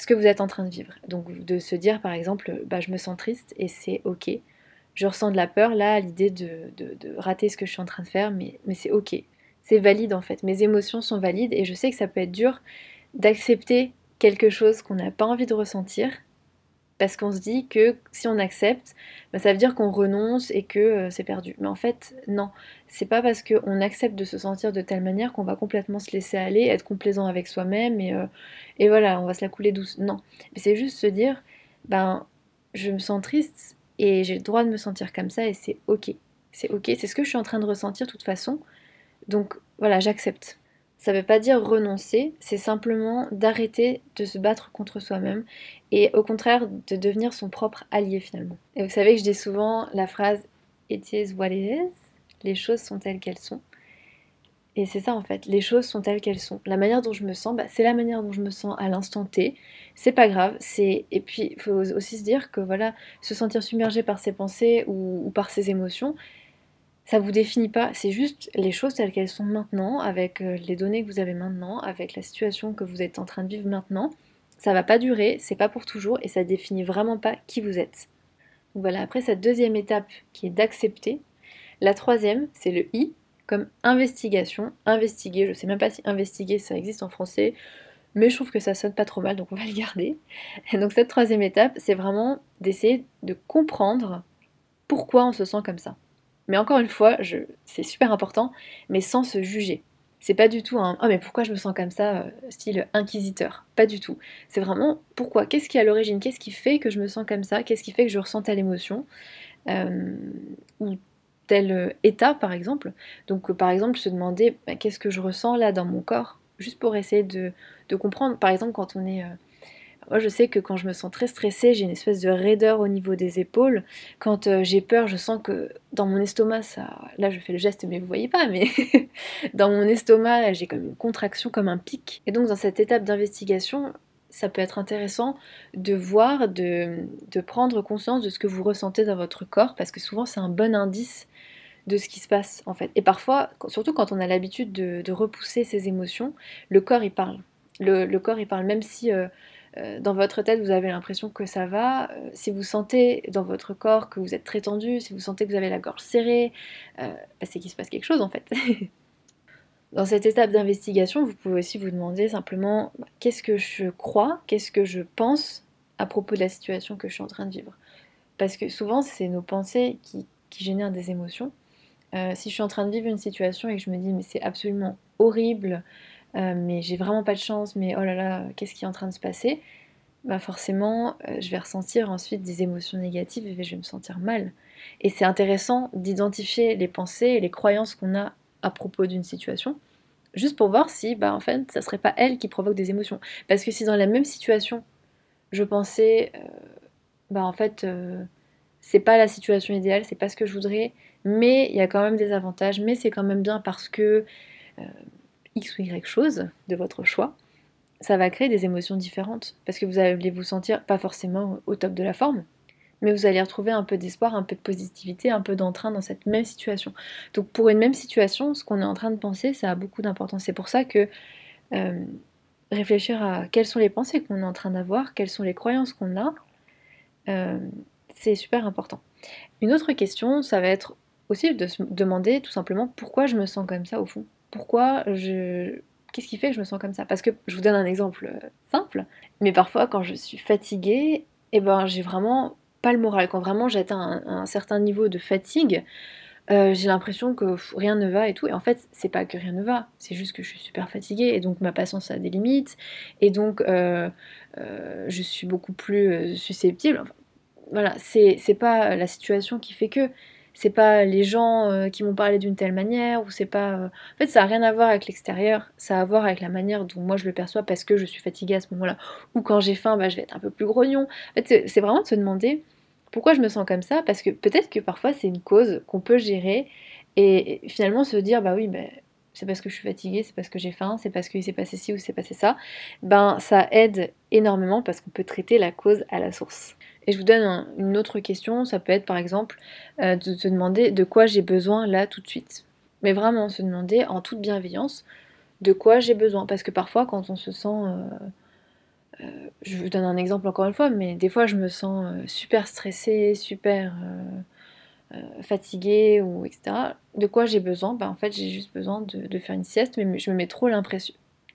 ce 0.00 0.06
que 0.06 0.14
vous 0.14 0.26
êtes 0.26 0.40
en 0.40 0.46
train 0.46 0.64
de 0.64 0.70
vivre. 0.70 0.94
Donc 1.08 1.44
de 1.44 1.58
se 1.58 1.76
dire 1.76 2.00
par 2.00 2.12
exemple, 2.12 2.62
bah, 2.64 2.80
je 2.80 2.90
me 2.90 2.96
sens 2.96 3.16
triste 3.18 3.52
et 3.58 3.68
c'est 3.68 4.00
ok. 4.04 4.30
Je 4.94 5.06
ressens 5.06 5.30
de 5.30 5.36
la 5.36 5.46
peur 5.46 5.74
là 5.74 5.94
à 5.94 6.00
l'idée 6.00 6.30
de, 6.30 6.72
rater 7.18 7.50
ce 7.50 7.56
que 7.58 7.66
je 7.66 7.72
suis 7.72 7.82
en 7.82 7.86
train 7.86 8.02
de 8.02 8.08
faire, 8.08 8.30
mais, 8.30 8.58
mais 8.66 8.74
c'est 8.74 8.90
ok. 8.90 9.14
C'est 9.62 9.78
valide 9.78 10.14
en 10.14 10.22
fait. 10.22 10.42
Mes 10.42 10.62
émotions 10.62 11.02
sont 11.02 11.20
valides 11.20 11.52
et 11.52 11.66
je 11.66 11.74
sais 11.74 11.90
que 11.90 11.96
ça 11.96 12.08
peut 12.08 12.20
être 12.20 12.32
dur 12.32 12.62
d'accepter 13.12 13.92
quelque 14.18 14.48
chose 14.48 14.80
qu'on 14.80 14.94
n'a 14.94 15.10
pas 15.10 15.26
envie 15.26 15.46
de 15.46 15.54
ressentir, 15.54 16.10
parce 17.00 17.16
qu'on 17.16 17.32
se 17.32 17.40
dit 17.40 17.66
que 17.66 17.96
si 18.12 18.28
on 18.28 18.38
accepte, 18.38 18.94
bah, 19.32 19.38
ça 19.38 19.52
veut 19.52 19.58
dire 19.58 19.74
qu'on 19.74 19.90
renonce 19.90 20.50
et 20.50 20.64
que 20.64 20.78
euh, 20.78 21.10
c'est 21.10 21.24
perdu. 21.24 21.56
Mais 21.58 21.66
en 21.66 21.74
fait, 21.74 22.14
non. 22.28 22.50
C'est 22.88 23.06
pas 23.06 23.22
parce 23.22 23.42
qu'on 23.42 23.80
accepte 23.80 24.14
de 24.14 24.24
se 24.24 24.36
sentir 24.36 24.70
de 24.70 24.82
telle 24.82 25.02
manière 25.02 25.32
qu'on 25.32 25.42
va 25.42 25.56
complètement 25.56 25.98
se 25.98 26.10
laisser 26.12 26.36
aller, 26.36 26.66
être 26.66 26.84
complaisant 26.84 27.24
avec 27.24 27.48
soi-même 27.48 28.02
et, 28.02 28.12
euh, 28.12 28.26
et 28.78 28.88
voilà, 28.88 29.18
on 29.18 29.24
va 29.24 29.32
se 29.32 29.42
la 29.42 29.48
couler 29.48 29.72
douce. 29.72 29.96
Non. 29.96 30.18
C'est 30.56 30.76
juste 30.76 30.98
se 30.98 31.06
dire, 31.06 31.42
ben, 31.88 32.26
je 32.74 32.90
me 32.90 32.98
sens 32.98 33.22
triste 33.22 33.78
et 33.98 34.22
j'ai 34.22 34.34
le 34.34 34.42
droit 34.42 34.62
de 34.62 34.68
me 34.68 34.76
sentir 34.76 35.14
comme 35.14 35.30
ça 35.30 35.46
et 35.46 35.54
c'est 35.54 35.78
ok. 35.86 36.10
C'est 36.52 36.70
ok, 36.70 36.84
c'est 36.98 37.06
ce 37.06 37.14
que 37.14 37.24
je 37.24 37.30
suis 37.30 37.38
en 37.38 37.42
train 37.42 37.60
de 37.60 37.66
ressentir 37.66 38.06
de 38.06 38.12
toute 38.12 38.24
façon. 38.24 38.60
Donc 39.26 39.54
voilà, 39.78 40.00
j'accepte. 40.00 40.59
Ça 41.00 41.14
ne 41.14 41.16
veut 41.16 41.24
pas 41.24 41.38
dire 41.38 41.64
renoncer, 41.64 42.34
c'est 42.40 42.58
simplement 42.58 43.26
d'arrêter 43.32 44.02
de 44.16 44.26
se 44.26 44.36
battre 44.36 44.70
contre 44.70 45.00
soi-même 45.00 45.44
et 45.92 46.10
au 46.12 46.22
contraire 46.22 46.68
de 46.68 46.94
devenir 46.94 47.32
son 47.32 47.48
propre 47.48 47.84
allié 47.90 48.20
finalement. 48.20 48.58
Et 48.76 48.82
vous 48.82 48.90
savez 48.90 49.14
que 49.14 49.20
je 49.20 49.24
dis 49.24 49.34
souvent 49.34 49.88
la 49.94 50.06
phrase 50.06 50.44
It 50.90 51.10
is 51.14 51.34
les 52.42 52.54
choses 52.54 52.80
sont 52.80 52.98
telles 52.98 53.18
qu'elles 53.18 53.38
sont. 53.38 53.62
Et 54.76 54.84
c'est 54.84 55.00
ça 55.00 55.14
en 55.14 55.22
fait, 55.22 55.46
les 55.46 55.62
choses 55.62 55.86
sont 55.86 56.02
telles 56.02 56.20
qu'elles 56.20 56.38
sont. 56.38 56.60
La 56.66 56.76
manière 56.76 57.00
dont 57.00 57.14
je 57.14 57.24
me 57.24 57.32
sens, 57.32 57.56
bah, 57.56 57.64
c'est 57.66 57.82
la 57.82 57.94
manière 57.94 58.22
dont 58.22 58.32
je 58.32 58.42
me 58.42 58.50
sens 58.50 58.76
à 58.78 58.90
l'instant 58.90 59.24
T. 59.24 59.54
C'est 59.94 60.12
pas 60.12 60.28
grave. 60.28 60.54
C'est 60.60 61.06
et 61.10 61.20
puis 61.20 61.54
il 61.56 61.62
faut 61.62 61.72
aussi 61.72 62.18
se 62.18 62.24
dire 62.24 62.50
que 62.50 62.60
voilà, 62.60 62.94
se 63.22 63.34
sentir 63.34 63.62
submergé 63.62 64.02
par 64.02 64.18
ses 64.18 64.32
pensées 64.32 64.84
ou 64.86 65.32
par 65.34 65.48
ses 65.48 65.70
émotions, 65.70 66.14
ça 67.10 67.18
vous 67.18 67.32
définit 67.32 67.68
pas, 67.68 67.90
c'est 67.92 68.12
juste 68.12 68.48
les 68.54 68.70
choses 68.70 68.94
telles 68.94 69.10
qu'elles 69.10 69.28
sont 69.28 69.42
maintenant, 69.42 69.98
avec 69.98 70.40
euh, 70.40 70.56
les 70.58 70.76
données 70.76 71.02
que 71.02 71.10
vous 71.10 71.18
avez 71.18 71.34
maintenant, 71.34 71.80
avec 71.80 72.14
la 72.14 72.22
situation 72.22 72.72
que 72.72 72.84
vous 72.84 73.02
êtes 73.02 73.18
en 73.18 73.24
train 73.24 73.42
de 73.42 73.48
vivre 73.48 73.68
maintenant. 73.68 74.10
Ça 74.58 74.72
va 74.72 74.84
pas 74.84 74.96
durer, 74.96 75.36
c'est 75.40 75.56
pas 75.56 75.68
pour 75.68 75.86
toujours 75.86 76.20
et 76.22 76.28
ça 76.28 76.44
définit 76.44 76.84
vraiment 76.84 77.18
pas 77.18 77.34
qui 77.48 77.62
vous 77.62 77.80
êtes. 77.80 78.06
voilà, 78.76 79.00
après 79.00 79.22
cette 79.22 79.40
deuxième 79.40 79.74
étape 79.74 80.06
qui 80.32 80.46
est 80.46 80.50
d'accepter, 80.50 81.20
la 81.80 81.94
troisième, 81.94 82.46
c'est 82.54 82.70
le 82.70 82.86
I, 82.92 83.12
comme 83.48 83.66
investigation. 83.82 84.70
Investiguer, 84.86 85.48
je 85.48 85.52
sais 85.54 85.66
même 85.66 85.78
pas 85.78 85.90
si 85.90 86.02
investiguer 86.04 86.60
ça 86.60 86.76
existe 86.76 87.02
en 87.02 87.08
français, 87.08 87.54
mais 88.14 88.30
je 88.30 88.36
trouve 88.36 88.52
que 88.52 88.60
ça 88.60 88.74
sonne 88.74 88.94
pas 88.94 89.04
trop 89.04 89.20
mal, 89.20 89.34
donc 89.34 89.48
on 89.50 89.56
va 89.56 89.64
le 89.64 89.74
garder. 89.74 90.16
Donc 90.74 90.92
cette 90.92 91.08
troisième 91.08 91.42
étape, 91.42 91.72
c'est 91.76 91.94
vraiment 91.94 92.38
d'essayer 92.60 93.04
de 93.24 93.36
comprendre 93.48 94.22
pourquoi 94.86 95.26
on 95.26 95.32
se 95.32 95.44
sent 95.44 95.58
comme 95.64 95.78
ça. 95.78 95.96
Mais 96.50 96.56
encore 96.58 96.80
une 96.80 96.88
fois, 96.88 97.16
c'est 97.64 97.84
super 97.84 98.10
important, 98.10 98.50
mais 98.88 99.00
sans 99.00 99.22
se 99.22 99.40
juger. 99.40 99.84
C'est 100.18 100.34
pas 100.34 100.48
du 100.48 100.64
tout 100.64 100.80
un 100.80 100.98
oh 101.00 101.06
mais 101.06 101.18
pourquoi 101.18 101.44
je 101.44 101.52
me 101.52 101.56
sens 101.56 101.72
comme 101.74 101.92
ça, 101.92 102.22
euh, 102.22 102.30
style 102.50 102.88
inquisiteur? 102.92 103.64
Pas 103.76 103.86
du 103.86 104.00
tout. 104.00 104.18
C'est 104.48 104.60
vraiment 104.60 105.00
pourquoi, 105.14 105.46
qu'est-ce 105.46 105.68
qui 105.68 105.78
est 105.78 105.80
à 105.80 105.84
l'origine, 105.84 106.18
qu'est-ce 106.18 106.40
qui 106.40 106.50
fait 106.50 106.80
que 106.80 106.90
je 106.90 107.00
me 107.00 107.06
sens 107.06 107.24
comme 107.26 107.44
ça, 107.44 107.62
qu'est-ce 107.62 107.84
qui 107.84 107.92
fait 107.92 108.04
que 108.04 108.12
je 108.12 108.18
ressens 108.18 108.42
telle 108.42 108.58
émotion, 108.58 109.06
euh, 109.68 110.16
ou 110.80 110.98
tel 111.46 111.70
euh, 111.70 111.90
état 112.02 112.34
par 112.34 112.52
exemple? 112.52 112.92
Donc 113.28 113.52
par 113.52 113.70
exemple 113.70 113.96
se 113.96 114.08
demander 114.08 114.58
bah, 114.66 114.74
qu'est-ce 114.74 114.98
que 114.98 115.08
je 115.08 115.20
ressens 115.20 115.54
là 115.56 115.70
dans 115.70 115.84
mon 115.84 116.00
corps, 116.00 116.40
juste 116.58 116.80
pour 116.80 116.96
essayer 116.96 117.22
de, 117.22 117.52
de 117.88 117.96
comprendre. 117.96 118.36
Par 118.36 118.50
exemple 118.50 118.72
quand 118.72 118.96
on 118.96 119.06
est 119.06 119.24
moi, 120.10 120.18
je 120.18 120.28
sais 120.28 120.48
que 120.48 120.58
quand 120.58 120.76
je 120.76 120.86
me 120.88 120.92
sens 120.92 121.10
très 121.10 121.28
stressée, 121.28 121.72
j'ai 121.72 121.84
une 121.84 121.90
espèce 121.90 122.20
de 122.20 122.28
raideur 122.28 122.80
au 122.80 122.88
niveau 122.88 123.14
des 123.14 123.38
épaules. 123.38 123.84
Quand 124.18 124.48
euh, 124.48 124.64
j'ai 124.64 124.80
peur, 124.80 125.06
je 125.06 125.16
sens 125.16 125.40
que 125.42 125.70
dans 125.92 126.06
mon 126.06 126.18
estomac, 126.18 126.62
ça. 126.62 127.08
Là, 127.16 127.30
je 127.30 127.38
fais 127.38 127.52
le 127.52 127.58
geste, 127.58 127.84
mais 127.88 128.00
vous 128.00 128.06
voyez 128.06 128.28
pas, 128.28 128.48
mais 128.48 128.66
dans 129.54 129.70
mon 129.70 129.82
estomac, 129.82 130.52
j'ai 130.52 130.66
comme 130.66 130.84
une 130.84 130.96
contraction, 130.96 131.48
comme 131.48 131.68
un 131.68 131.78
pic. 131.78 132.22
Et 132.26 132.32
donc, 132.32 132.48
dans 132.48 132.56
cette 132.56 132.80
étape 132.80 133.04
d'investigation, 133.04 133.92
ça 134.30 134.48
peut 134.48 134.60
être 134.60 134.78
intéressant 134.78 135.36
de 135.74 135.94
voir, 135.94 136.48
de, 136.48 137.06
prendre 137.46 137.80
conscience 137.82 138.22
de 138.22 138.30
ce 138.30 138.38
que 138.38 138.48
vous 138.48 138.64
ressentez 138.64 139.04
dans 139.04 139.16
votre 139.16 139.44
corps, 139.44 139.76
parce 139.76 139.92
que 139.92 140.00
souvent, 140.00 140.26
c'est 140.26 140.40
un 140.40 140.48
bon 140.48 140.74
indice 140.74 141.28
de 141.86 141.96
ce 141.96 142.08
qui 142.08 142.20
se 142.20 142.28
passe 142.28 142.62
en 142.66 142.74
fait. 142.74 142.90
Et 142.94 143.02
parfois, 143.02 143.50
surtout 143.68 143.92
quand 143.92 144.12
on 144.12 144.20
a 144.20 144.26
l'habitude 144.26 144.72
de, 144.72 145.12
repousser 145.12 145.64
ses 145.64 145.88
émotions, 145.88 146.34
le 146.68 146.80
corps 146.80 147.02
il 147.02 147.10
parle. 147.10 147.38
Le, 147.80 148.18
corps 148.18 148.38
il 148.38 148.46
parle, 148.46 148.66
même 148.66 148.82
si 148.82 149.10
euh, 149.10 149.26
dans 149.76 150.14
votre 150.14 150.42
tête, 150.42 150.60
vous 150.60 150.70
avez 150.70 150.88
l'impression 150.88 151.30
que 151.30 151.46
ça 151.46 151.66
va. 151.66 152.10
Euh, 152.10 152.30
si 152.32 152.50
vous 152.50 152.64
sentez 152.64 153.22
dans 153.28 153.44
votre 153.44 153.72
corps 153.72 154.08
que 154.08 154.18
vous 154.18 154.34
êtes 154.34 154.42
très 154.42 154.60
tendu, 154.60 155.00
si 155.00 155.12
vous 155.12 155.20
sentez 155.20 155.46
que 155.46 155.50
vous 155.50 155.56
avez 155.56 155.70
la 155.70 155.78
gorge 155.78 156.00
serrée, 156.00 156.52
euh, 156.98 157.12
bah, 157.12 157.46
c'est 157.48 157.60
qu'il 157.60 157.70
se 157.70 157.76
passe 157.76 157.88
quelque 157.88 158.04
chose 158.04 158.20
en 158.20 158.28
fait. 158.28 158.50
dans 159.92 160.04
cette 160.04 160.26
étape 160.26 160.50
d'investigation, 160.50 161.24
vous 161.24 161.34
pouvez 161.34 161.60
aussi 161.60 161.78
vous 161.78 161.90
demander 161.90 162.28
simplement 162.28 162.92
bah, 162.98 163.06
qu'est-ce 163.20 163.44
que 163.44 163.56
je 163.56 163.90
crois, 163.90 164.42
qu'est-ce 164.48 164.72
que 164.72 164.84
je 164.84 165.02
pense 165.14 165.64
à 165.98 166.06
propos 166.06 166.34
de 166.34 166.40
la 166.40 166.48
situation 166.48 166.96
que 166.96 167.08
je 167.08 167.14
suis 167.14 167.22
en 167.22 167.28
train 167.28 167.46
de 167.46 167.52
vivre? 167.52 167.72
Parce 168.38 168.56
que 168.56 168.68
souvent, 168.68 169.02
c'est 169.02 169.28
nos 169.28 169.42
pensées 169.42 169.98
qui, 170.02 170.26
génèrent 170.58 170.90
des 170.90 171.12
émotions. 171.12 171.52
si 172.34 172.50
je 172.50 172.54
suis 172.54 172.62
en 172.62 172.66
train 172.66 172.84
de 172.84 172.90
vivre 172.90 173.06
une 173.06 173.18
situation 173.18 173.68
et 173.68 173.76
que 173.76 173.82
je 173.82 173.88
me 173.88 173.96
dis 173.96 174.12
mais 174.12 174.22
c'est 174.22 174.42
absolument 174.42 174.98
horrible, 175.20 175.84
euh, 176.36 176.54
mais 176.56 176.82
j'ai 176.82 176.96
vraiment 176.96 177.24
pas 177.24 177.34
de 177.34 177.38
chance, 177.38 177.76
mais 177.76 177.94
oh 177.96 178.00
là 178.00 178.14
là, 178.14 178.44
qu'est-ce 178.56 178.74
qui 178.74 178.84
est 178.84 178.88
en 178.88 178.92
train 178.92 179.08
de 179.08 179.12
se 179.12 179.20
passer? 179.20 179.60
Bah 180.24 180.38
forcément, 180.38 181.16
euh, 181.28 181.40
je 181.40 181.50
vais 181.50 181.58
ressentir 181.58 182.10
ensuite 182.10 182.42
des 182.42 182.62
émotions 182.62 182.98
négatives 182.98 183.46
et 183.46 183.62
je 183.62 183.70
vais 183.70 183.76
me 183.76 183.82
sentir 183.82 184.18
mal. 184.18 184.52
Et 185.00 185.08
c'est 185.10 185.24
intéressant 185.24 185.90
d'identifier 185.94 186.76
les 186.76 186.88
pensées 186.88 187.28
et 187.28 187.40
les 187.40 187.50
croyances 187.50 187.94
qu'on 187.94 188.14
a 188.14 188.32
à 188.62 188.70
propos 188.70 189.06
d'une 189.06 189.24
situation, 189.24 189.76
juste 190.34 190.56
pour 190.56 190.68
voir 190.68 190.90
si, 190.90 191.14
bah 191.16 191.34
en 191.34 191.40
fait, 191.40 191.70
ça 191.72 191.80
serait 191.82 191.98
pas 191.98 192.14
elle 192.16 192.38
qui 192.38 192.48
provoque 192.48 192.74
des 192.74 192.90
émotions. 192.90 193.18
Parce 193.48 193.64
que 193.64 193.70
si 193.70 193.84
dans 193.84 193.96
la 193.96 194.06
même 194.06 194.24
situation, 194.24 194.84
je 195.52 195.64
pensais, 195.64 196.32
euh, 196.34 196.38
bah 197.30 197.42
en 197.44 197.52
fait, 197.52 197.86
c'est 198.80 199.00
pas 199.00 199.18
la 199.18 199.28
situation 199.28 199.74
idéale, 199.74 200.04
c'est 200.04 200.16
pas 200.16 200.28
ce 200.28 200.36
que 200.36 200.46
je 200.46 200.52
voudrais, 200.52 200.92
mais 201.24 201.68
il 201.70 201.76
y 201.76 201.80
a 201.80 201.86
quand 201.86 202.02
même 202.02 202.16
des 202.16 202.32
avantages, 202.32 202.80
mais 202.80 202.94
c'est 202.94 203.10
quand 203.10 203.22
même 203.22 203.42
bien 203.42 203.60
parce 203.60 203.88
que 203.88 204.24
X 205.60 205.78
ou 205.78 205.82
Y 205.82 206.06
chose 206.06 206.48
de 206.68 206.76
votre 206.76 207.04
choix, 207.04 207.36
ça 208.00 208.16
va 208.16 208.30
créer 208.30 208.48
des 208.48 208.64
émotions 208.64 208.96
différentes. 208.96 209.56
Parce 209.66 209.78
que 209.78 209.86
vous 209.86 209.98
allez 209.98 210.30
vous 210.30 210.42
sentir 210.42 210.82
pas 210.84 210.98
forcément 210.98 211.60
au 211.66 211.76
top 211.76 211.94
de 211.94 212.02
la 212.02 212.12
forme, 212.12 212.44
mais 213.02 213.12
vous 213.12 213.26
allez 213.26 213.40
retrouver 213.40 213.72
un 213.72 213.82
peu 213.82 213.96
d'espoir, 213.98 214.34
un 214.34 214.42
peu 214.42 214.56
de 214.56 214.60
positivité, 214.60 215.30
un 215.30 215.40
peu 215.40 215.56
d'entrain 215.56 215.90
dans 215.90 216.00
cette 216.00 216.26
même 216.26 216.44
situation. 216.44 216.92
Donc 217.34 217.48
pour 217.48 217.68
une 217.68 217.78
même 217.78 217.94
situation, 217.94 218.54
ce 218.54 218.64
qu'on 218.64 218.80
est 218.80 218.84
en 218.84 218.94
train 218.94 219.10
de 219.10 219.16
penser, 219.16 219.54
ça 219.54 219.70
a 219.70 219.74
beaucoup 219.74 220.02
d'importance. 220.02 220.44
C'est 220.44 220.52
pour 220.52 220.68
ça 220.68 220.84
que 220.84 221.08
euh, 221.72 222.04
réfléchir 222.72 223.22
à 223.22 223.46
quelles 223.46 223.66
sont 223.66 223.78
les 223.78 223.90
pensées 223.90 224.22
qu'on 224.22 224.38
est 224.38 224.44
en 224.44 224.52
train 224.52 224.70
d'avoir, 224.70 225.14
quelles 225.14 225.30
sont 225.30 225.42
les 225.42 225.54
croyances 225.54 225.92
qu'on 225.92 226.16
a, 226.16 226.34
euh, 227.28 227.58
c'est 228.14 228.34
super 228.34 228.66
important. 228.66 229.00
Une 229.60 229.72
autre 229.72 229.92
question, 229.92 230.42
ça 230.42 230.60
va 230.60 230.68
être 230.68 230.96
aussi 231.28 231.54
de 231.54 231.66
se 231.66 231.82
demander 231.82 232.40
tout 232.40 232.50
simplement 232.50 232.88
pourquoi 232.96 233.26
je 233.26 233.36
me 233.36 233.46
sens 233.46 233.66
comme 233.66 233.86
ça 233.86 234.00
au 234.00 234.06
fond 234.06 234.24
pourquoi 234.50 235.04
je... 235.06 235.80
Qu'est-ce 236.12 236.26
qui 236.26 236.38
fait 236.38 236.48
que 236.48 236.54
je 236.54 236.60
me 236.60 236.64
sens 236.64 236.80
comme 236.80 236.92
ça? 236.92 237.04
Parce 237.04 237.22
que 237.22 237.30
je 237.46 237.54
vous 237.54 237.62
donne 237.62 237.76
un 237.76 237.84
exemple 237.84 238.26
euh, 238.34 238.48
simple, 238.72 239.04
mais 239.40 239.52
parfois 239.52 239.86
quand 239.86 240.02
je 240.02 240.14
suis 240.14 240.38
fatiguée, 240.38 241.24
eh 241.52 241.60
ben 241.60 241.86
j'ai 241.86 242.02
vraiment 242.02 242.56
pas 242.82 242.92
le 242.92 242.98
moral. 242.98 243.28
Quand 243.28 243.38
vraiment 243.40 243.68
j'atteins 243.68 244.22
un, 244.26 244.46
certain 244.46 244.80
niveau 244.80 245.08
de 245.08 245.18
fatigue, 245.18 245.84
euh, 246.50 246.74
j'ai 246.74 246.88
l'impression 246.88 247.34
que 247.34 247.56
rien 247.76 247.94
ne 247.94 248.08
va 248.08 248.28
et 248.28 248.34
tout. 248.34 248.48
Et 248.48 248.52
en 248.52 248.58
fait, 248.58 248.88
c'est 248.90 249.08
pas 249.08 249.24
que 249.24 249.38
rien 249.38 249.52
ne 249.52 249.62
va, 249.62 249.88
c'est 249.98 250.16
juste 250.16 250.32
que 250.32 250.42
je 250.42 250.48
suis 250.48 250.58
super 250.58 250.90
fatiguée 250.90 251.32
et 251.34 251.38
donc 251.38 251.60
ma 251.60 251.70
patience 251.70 252.10
a 252.10 252.18
des 252.18 252.30
limites 252.30 252.76
et 253.20 253.30
donc 253.30 253.60
euh, 253.60 254.10
je 254.56 255.22
suis 255.22 255.46
beaucoup 255.46 255.72
plus 255.72 256.36
susceptible. 256.36 257.04
voilà, 257.70 257.94
c'est 257.98 258.58
pas 258.58 258.96
la 258.96 259.06
situation 259.06 259.60
qui 259.60 259.74
fait 259.74 259.88
que, 259.88 260.10
c'est 260.54 260.70
pas 260.70 261.04
les 261.04 261.24
gens 261.24 261.70
euh, 261.70 261.88
qui 261.88 262.04
m'ont 262.04 262.14
parlé 262.14 262.38
d'une 262.38 262.56
telle 262.56 262.72
manière, 262.72 263.22
ou 263.22 263.30
c'est 263.30 263.46
pas... 263.46 263.72
Euh, 263.72 263.86
en 263.86 264.18
fait, 264.18 264.26
ça 264.26 264.42
a 264.42 264.46
rien 264.46 264.62
à 264.62 264.72
voir 264.72 264.88
avec 264.88 265.06
l'extérieur, 265.06 265.70
ça 265.76 265.98
a 265.98 266.00
à 266.02 266.04
voir 266.04 266.24
avec 266.24 266.40
la 266.40 266.48
manière 266.48 266.84
dont 266.84 267.00
moi 267.00 267.16
je 267.16 267.24
le 267.24 267.32
perçois 267.32 267.62
parce 267.62 267.84
que 267.84 267.96
je 267.96 268.04
suis 268.04 268.20
fatiguée 268.20 268.54
à 268.56 268.60
ce 268.60 268.68
moment-là. 268.72 268.96
Ou 269.34 269.42
quand 269.42 269.60
j'ai 269.60 269.74
faim, 269.74 269.96
bah, 269.96 270.08
je 270.08 270.16
vais 270.16 270.22
être 270.22 270.36
un 270.36 270.40
peu 270.40 270.50
plus 270.50 270.66
grognon. 270.66 271.02
En 271.02 271.34
fait, 271.34 271.68
c'est 271.68 271.80
vraiment 271.80 272.02
de 272.02 272.06
se 272.06 272.14
demander 272.14 272.62
pourquoi 273.10 273.34
je 273.34 273.40
me 273.40 273.48
sens 273.48 273.66
comme 273.66 273.82
ça, 273.82 274.02
parce 274.04 274.22
que 274.22 274.30
peut-être 274.30 274.70
que 274.70 274.80
parfois 274.80 275.12
c'est 275.12 275.26
une 275.26 275.40
cause 275.40 275.82
qu'on 275.86 276.00
peut 276.00 276.18
gérer, 276.18 276.68
et, 277.16 277.60
finalement 277.68 278.04
se 278.04 278.16
dire, 278.16 278.42
bah 278.42 278.54
oui, 278.54 278.68
bah, 278.68 278.78
c'est 279.34 279.46
parce 279.46 279.60
que 279.60 279.68
je 279.68 279.74
suis 279.74 279.86
fatiguée, 279.86 280.22
c'est 280.22 280.34
parce 280.34 280.48
que 280.48 280.58
j'ai 280.58 280.72
faim, 280.72 280.96
c'est 280.98 281.10
parce 281.10 281.28
qu'il 281.28 281.42
s'est 281.42 281.52
passé 281.52 281.76
ci 281.76 281.92
ou 281.92 281.98
c'est 281.98 282.12
passé 282.12 282.34
ça, 282.34 282.56
ben 283.02 283.38
ça 283.40 283.68
aide 283.70 284.12
énormément 284.30 284.82
parce 284.82 285.00
qu'on 285.00 285.10
peut 285.10 285.24
traiter 285.24 285.58
la 285.58 285.72
cause 285.72 286.04
à 286.10 286.18
la 286.18 286.32
source. 286.32 286.76
Et 287.10 287.12
je 287.12 287.18
vous 287.18 287.24
donne 287.24 287.66
une 287.76 287.96
autre 287.96 288.20
question, 288.20 288.64
ça 288.64 288.78
peut 288.78 288.92
être 288.92 289.04
par 289.04 289.16
exemple 289.16 289.58
euh, 290.00 290.14
de 290.14 290.32
se 290.32 290.46
demander 290.46 290.92
de 290.92 291.02
quoi 291.02 291.26
j'ai 291.26 291.42
besoin 291.42 291.84
là 291.88 292.06
tout 292.06 292.20
de 292.20 292.28
suite. 292.28 292.64
Mais 293.02 293.12
vraiment 293.12 293.48
se 293.48 293.62
demander 293.62 294.04
en 294.04 294.20
toute 294.20 294.40
bienveillance 294.40 295.04
de 295.60 295.72
quoi 295.72 295.98
j'ai 295.98 296.14
besoin. 296.14 296.46
Parce 296.46 296.62
que 296.62 296.70
parfois 296.70 297.06
quand 297.06 297.28
on 297.28 297.34
se 297.34 297.50
sent... 297.50 297.66
Euh, 297.66 298.04
euh, 299.22 299.48
je 299.62 299.76
vous 299.78 299.88
donne 299.88 300.04
un 300.04 300.16
exemple 300.16 300.46
encore 300.46 300.66
une 300.66 300.72
fois, 300.72 300.88
mais 300.88 301.16
des 301.16 301.28
fois 301.28 301.46
je 301.46 301.56
me 301.56 301.66
sens 301.66 302.14
super 302.28 302.68
stressée, 302.68 303.34
super 303.34 303.92
fatiguée, 305.42 306.20
ou 306.20 306.46
etc. 306.46 306.92
De 307.16 307.26
quoi 307.26 307.44
j'ai 307.44 307.58
besoin? 307.58 307.94
Ben, 307.94 308.06
En 308.06 308.14
fait 308.14 308.30
j'ai 308.30 308.50
juste 308.50 308.72
besoin 308.72 309.00
de, 309.00 309.26
de, 309.26 309.38
faire 309.40 309.56
une 309.56 309.64
sieste, 309.64 309.96
mais 309.96 310.16
je 310.20 310.30
me 310.30 310.36
mets 310.36 310.46
trop. 310.46 310.68